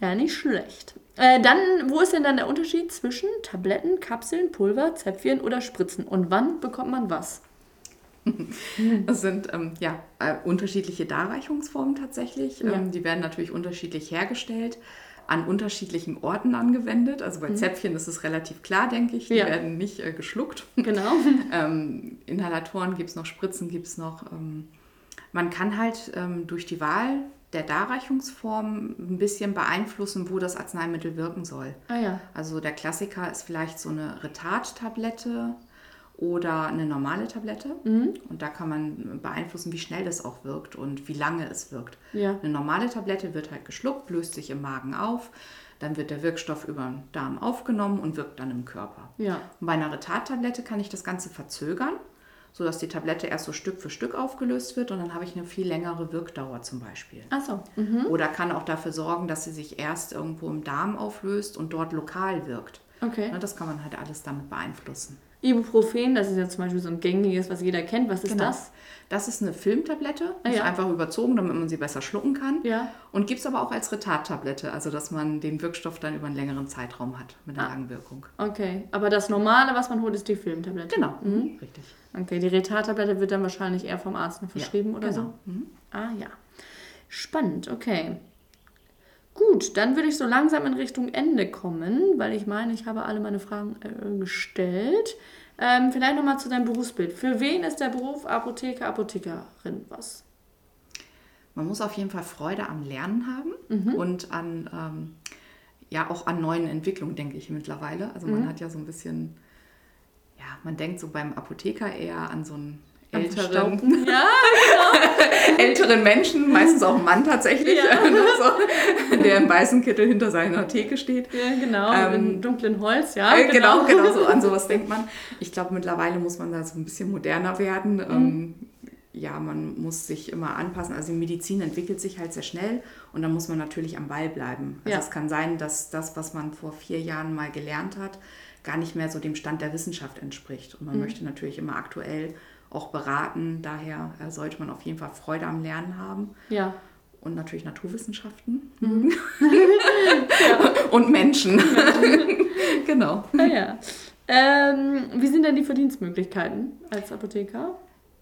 Ja, 0.00 0.14
nicht 0.14 0.34
schlecht. 0.34 0.94
Äh, 1.16 1.40
dann, 1.40 1.58
wo 1.90 2.00
ist 2.00 2.12
denn 2.12 2.22
dann 2.22 2.36
der 2.36 2.48
Unterschied 2.48 2.90
zwischen 2.92 3.28
Tabletten, 3.42 4.00
Kapseln, 4.00 4.52
Pulver, 4.52 4.94
Zäpfchen 4.94 5.40
oder 5.40 5.60
Spritzen? 5.60 6.04
Und 6.04 6.30
wann 6.30 6.60
bekommt 6.60 6.90
man 6.90 7.10
was? 7.10 7.42
Das 9.06 9.20
sind 9.20 9.52
ähm, 9.52 9.72
ja, 9.80 10.02
äh, 10.18 10.34
unterschiedliche 10.44 11.06
Darreichungsformen 11.06 11.94
tatsächlich. 11.94 12.60
Ja. 12.60 12.72
Ähm, 12.72 12.90
die 12.90 13.04
werden 13.04 13.20
natürlich 13.20 13.50
unterschiedlich 13.50 14.10
hergestellt, 14.10 14.78
an 15.26 15.46
unterschiedlichen 15.46 16.18
Orten 16.22 16.54
angewendet. 16.54 17.22
Also 17.22 17.40
bei 17.40 17.50
mhm. 17.50 17.56
Zäpfchen 17.56 17.94
ist 17.94 18.08
es 18.08 18.24
relativ 18.24 18.62
klar, 18.62 18.88
denke 18.88 19.16
ich. 19.16 19.28
Die 19.28 19.34
ja. 19.34 19.46
werden 19.46 19.78
nicht 19.78 20.00
äh, 20.00 20.12
geschluckt. 20.12 20.64
Genau. 20.76 21.12
ähm, 21.52 22.18
Inhalatoren 22.26 22.94
gibt 22.94 23.10
es 23.10 23.16
noch, 23.16 23.26
Spritzen 23.26 23.68
gibt 23.68 23.86
es 23.86 23.98
noch. 23.98 24.30
Ähm, 24.32 24.68
man 25.32 25.50
kann 25.50 25.76
halt 25.76 26.12
ähm, 26.16 26.46
durch 26.46 26.64
die 26.66 26.80
Wahl 26.80 27.24
der 27.52 27.62
Darreichungsform 27.62 28.94
ein 28.98 29.18
bisschen 29.18 29.54
beeinflussen, 29.54 30.30
wo 30.30 30.38
das 30.38 30.56
Arzneimittel 30.56 31.16
wirken 31.16 31.44
soll. 31.44 31.74
Ah, 31.88 31.98
ja. 31.98 32.20
Also 32.34 32.60
der 32.60 32.72
Klassiker 32.72 33.30
ist 33.30 33.42
vielleicht 33.42 33.78
so 33.78 33.88
eine 33.88 34.22
Retard-Tablette 34.22 35.54
oder 36.18 36.66
eine 36.66 36.84
normale 36.84 37.28
Tablette. 37.28 37.76
Mhm. 37.84 38.14
Und 38.28 38.42
da 38.42 38.48
kann 38.48 38.68
man 38.68 39.20
beeinflussen, 39.22 39.72
wie 39.72 39.78
schnell 39.78 40.04
das 40.04 40.24
auch 40.24 40.44
wirkt 40.44 40.74
und 40.74 41.08
wie 41.08 41.14
lange 41.14 41.48
es 41.48 41.72
wirkt. 41.72 41.96
Ja. 42.12 42.38
Eine 42.42 42.52
normale 42.52 42.90
Tablette 42.90 43.34
wird 43.34 43.52
halt 43.52 43.64
geschluckt, 43.64 44.10
löst 44.10 44.34
sich 44.34 44.50
im 44.50 44.60
Magen 44.60 44.94
auf. 44.94 45.30
Dann 45.78 45.96
wird 45.96 46.10
der 46.10 46.24
Wirkstoff 46.24 46.66
über 46.66 46.82
den 46.82 47.04
Darm 47.12 47.38
aufgenommen 47.38 48.00
und 48.00 48.16
wirkt 48.16 48.40
dann 48.40 48.50
im 48.50 48.64
Körper. 48.64 49.10
Ja. 49.16 49.40
Und 49.60 49.68
bei 49.68 49.74
einer 49.74 49.92
Retard-Tablette 49.92 50.62
kann 50.62 50.80
ich 50.80 50.88
das 50.88 51.04
Ganze 51.04 51.30
verzögern 51.30 51.94
sodass 52.52 52.78
die 52.78 52.88
Tablette 52.88 53.28
erst 53.28 53.44
so 53.44 53.52
Stück 53.52 53.80
für 53.80 53.88
Stück 53.88 54.16
aufgelöst 54.16 54.76
wird 54.76 54.90
und 54.90 54.98
dann 54.98 55.14
habe 55.14 55.22
ich 55.22 55.36
eine 55.36 55.44
viel 55.44 55.68
längere 55.68 56.12
Wirkdauer 56.12 56.62
zum 56.62 56.80
Beispiel. 56.80 57.22
Ach 57.30 57.40
so. 57.40 57.62
Mhm. 57.76 58.06
Oder 58.06 58.26
kann 58.26 58.50
auch 58.50 58.64
dafür 58.64 58.90
sorgen, 58.90 59.28
dass 59.28 59.44
sie 59.44 59.52
sich 59.52 59.78
erst 59.78 60.12
irgendwo 60.12 60.48
im 60.48 60.64
Darm 60.64 60.96
auflöst 60.98 61.56
und 61.56 61.72
dort 61.72 61.92
lokal 61.92 62.48
wirkt. 62.48 62.80
Okay. 63.00 63.32
das 63.38 63.54
kann 63.54 63.68
man 63.68 63.84
halt 63.84 63.96
alles 63.96 64.24
damit 64.24 64.50
beeinflussen. 64.50 65.18
Ibuprofen, 65.40 66.14
das 66.14 66.30
ist 66.30 66.36
ja 66.36 66.48
zum 66.48 66.64
Beispiel 66.64 66.80
so 66.80 66.88
ein 66.88 67.00
gängiges, 67.00 67.48
was 67.48 67.62
jeder 67.62 67.82
kennt. 67.82 68.08
Was 68.08 68.24
ist 68.24 68.32
genau. 68.32 68.44
das? 68.44 68.72
Das 69.08 69.26
ist 69.26 69.40
eine 69.40 69.54
Filmtablette, 69.54 70.34
ah, 70.42 70.48
ist 70.50 70.60
einfach 70.60 70.88
überzogen, 70.90 71.36
damit 71.36 71.54
man 71.54 71.68
sie 71.68 71.78
besser 71.78 72.02
schlucken 72.02 72.34
kann. 72.34 72.60
Ja. 72.64 72.92
Und 73.10 73.26
gibt 73.26 73.40
es 73.40 73.46
aber 73.46 73.62
auch 73.62 73.70
als 73.70 73.90
Retardtablette, 73.90 74.70
also 74.70 74.90
dass 74.90 75.10
man 75.10 75.40
den 75.40 75.62
Wirkstoff 75.62 75.98
dann 75.98 76.14
über 76.14 76.26
einen 76.26 76.36
längeren 76.36 76.66
Zeitraum 76.66 77.18
hat 77.18 77.36
mit 77.46 77.58
einer 77.58 77.68
ah. 77.68 77.70
langen 77.72 77.88
Wirkung. 77.88 78.26
Okay, 78.36 78.84
aber 78.90 79.08
das 79.08 79.30
Normale, 79.30 79.74
was 79.74 79.88
man 79.88 80.02
holt, 80.02 80.14
ist 80.14 80.28
die 80.28 80.36
Filmtablette. 80.36 80.94
Genau, 80.94 81.14
mhm. 81.22 81.58
richtig. 81.60 81.84
Okay, 82.20 82.38
die 82.38 82.48
Retardtablette 82.48 83.18
wird 83.18 83.30
dann 83.30 83.42
wahrscheinlich 83.42 83.84
eher 83.86 83.98
vom 83.98 84.14
Arzt 84.14 84.42
noch 84.42 84.50
verschrieben 84.50 84.90
ja, 84.90 84.96
oder 84.98 85.08
genau. 85.08 85.22
so? 85.22 85.34
Mhm. 85.50 85.66
Ah 85.90 86.10
ja. 86.18 86.28
Spannend, 87.08 87.68
okay. 87.68 88.16
Gut, 89.38 89.76
dann 89.76 89.94
würde 89.94 90.08
ich 90.08 90.18
so 90.18 90.26
langsam 90.26 90.66
in 90.66 90.74
Richtung 90.74 91.08
Ende 91.14 91.48
kommen, 91.48 92.18
weil 92.18 92.32
ich 92.32 92.48
meine, 92.48 92.72
ich 92.72 92.86
habe 92.86 93.04
alle 93.04 93.20
meine 93.20 93.38
Fragen 93.38 93.76
äh, 93.82 94.18
gestellt. 94.18 95.16
Ähm, 95.58 95.92
vielleicht 95.92 96.16
nochmal 96.16 96.40
zu 96.40 96.48
deinem 96.48 96.64
Berufsbild. 96.64 97.12
Für 97.12 97.38
wen 97.38 97.62
ist 97.62 97.76
der 97.76 97.88
Beruf 97.88 98.26
Apotheker, 98.26 98.86
Apothekerin 98.86 99.84
was? 99.88 100.24
Man 101.54 101.66
muss 101.66 101.80
auf 101.80 101.92
jeden 101.94 102.10
Fall 102.10 102.24
Freude 102.24 102.68
am 102.68 102.82
Lernen 102.82 103.26
haben 103.26 103.54
mhm. 103.68 103.94
und 103.94 104.32
an, 104.32 104.70
ähm, 104.72 105.14
ja, 105.88 106.10
auch 106.10 106.26
an 106.26 106.40
neuen 106.40 106.66
Entwicklungen, 106.66 107.14
denke 107.14 107.36
ich 107.36 107.48
mittlerweile. 107.48 108.12
Also 108.14 108.26
man 108.26 108.42
mhm. 108.42 108.48
hat 108.48 108.58
ja 108.58 108.68
so 108.68 108.78
ein 108.78 108.86
bisschen, 108.86 109.36
ja, 110.36 110.46
man 110.64 110.76
denkt 110.76 110.98
so 110.98 111.08
beim 111.08 111.32
Apotheker 111.34 111.92
eher 111.92 112.30
an 112.30 112.44
so 112.44 112.54
einen 112.54 112.82
älteren, 113.10 114.04
ja, 114.06 114.24
genau. 114.66 115.58
älteren 115.58 116.02
Menschen, 116.02 116.52
meistens 116.52 116.82
auch 116.82 116.96
ein 116.96 117.04
Mann 117.04 117.24
tatsächlich, 117.24 117.78
ja. 117.78 117.98
so, 119.10 119.16
der 119.16 119.38
im 119.38 119.48
weißen 119.48 119.82
Kittel 119.82 120.08
hinter 120.08 120.30
seiner 120.30 120.68
Theke 120.68 120.96
steht. 120.96 121.28
Ja, 121.32 121.54
genau, 121.58 121.92
ähm, 121.92 122.14
in 122.14 122.42
dunklen 122.42 122.80
Holz, 122.80 123.14
ja. 123.14 123.34
Äh, 123.34 123.48
genau, 123.48 123.84
genau, 123.86 124.02
genau 124.04 124.12
so, 124.12 124.26
an 124.26 124.42
sowas 124.42 124.68
denkt 124.68 124.88
man. 124.88 125.08
Ich 125.40 125.52
glaube, 125.52 125.72
mittlerweile 125.72 126.18
muss 126.18 126.38
man 126.38 126.52
da 126.52 126.62
so 126.64 126.78
ein 126.78 126.84
bisschen 126.84 127.10
moderner 127.10 127.58
werden. 127.58 127.96
Mhm. 127.96 128.02
Ähm, 128.10 128.54
ja, 129.14 129.40
man 129.40 129.80
muss 129.80 130.06
sich 130.06 130.30
immer 130.30 130.56
anpassen. 130.56 130.94
Also 130.94 131.12
die 131.12 131.18
Medizin 131.18 131.60
entwickelt 131.60 132.00
sich 132.00 132.18
halt 132.18 132.32
sehr 132.32 132.42
schnell 132.42 132.82
und 133.12 133.22
da 133.22 133.28
muss 133.28 133.48
man 133.48 133.58
natürlich 133.58 133.96
am 133.96 134.06
Ball 134.06 134.28
bleiben. 134.28 134.80
Also 134.84 134.94
ja. 134.94 135.00
es 135.00 135.10
kann 135.10 135.28
sein, 135.28 135.58
dass 135.58 135.90
das, 135.90 136.16
was 136.16 136.34
man 136.34 136.52
vor 136.52 136.72
vier 136.72 137.00
Jahren 137.00 137.34
mal 137.34 137.50
gelernt 137.50 137.96
hat, 137.96 138.18
gar 138.62 138.76
nicht 138.76 138.94
mehr 138.94 139.08
so 139.08 139.18
dem 139.18 139.34
Stand 139.34 139.62
der 139.62 139.72
Wissenschaft 139.72 140.18
entspricht. 140.18 140.76
Und 140.76 140.86
man 140.86 140.96
mhm. 140.96 141.02
möchte 141.02 141.24
natürlich 141.24 141.58
immer 141.58 141.76
aktuell 141.76 142.34
auch 142.70 142.88
beraten. 142.88 143.60
Daher 143.62 144.12
äh, 144.24 144.30
sollte 144.30 144.58
man 144.58 144.70
auf 144.70 144.82
jeden 144.82 144.98
Fall 144.98 145.10
Freude 145.10 145.46
am 145.46 145.62
Lernen 145.62 145.98
haben. 145.98 146.30
Ja. 146.48 146.74
Und 147.20 147.34
natürlich 147.34 147.64
Naturwissenschaften. 147.64 148.70
Mhm. 148.80 149.12
Und 150.90 151.10
Menschen. 151.10 151.60
genau. 152.86 153.24
Ah, 153.36 153.44
ja. 153.44 153.78
Ähm, 154.28 155.10
wie 155.14 155.26
sind 155.26 155.42
denn 155.42 155.56
die 155.56 155.64
Verdienstmöglichkeiten 155.64 156.72
als 156.90 157.10
Apotheker? 157.10 157.76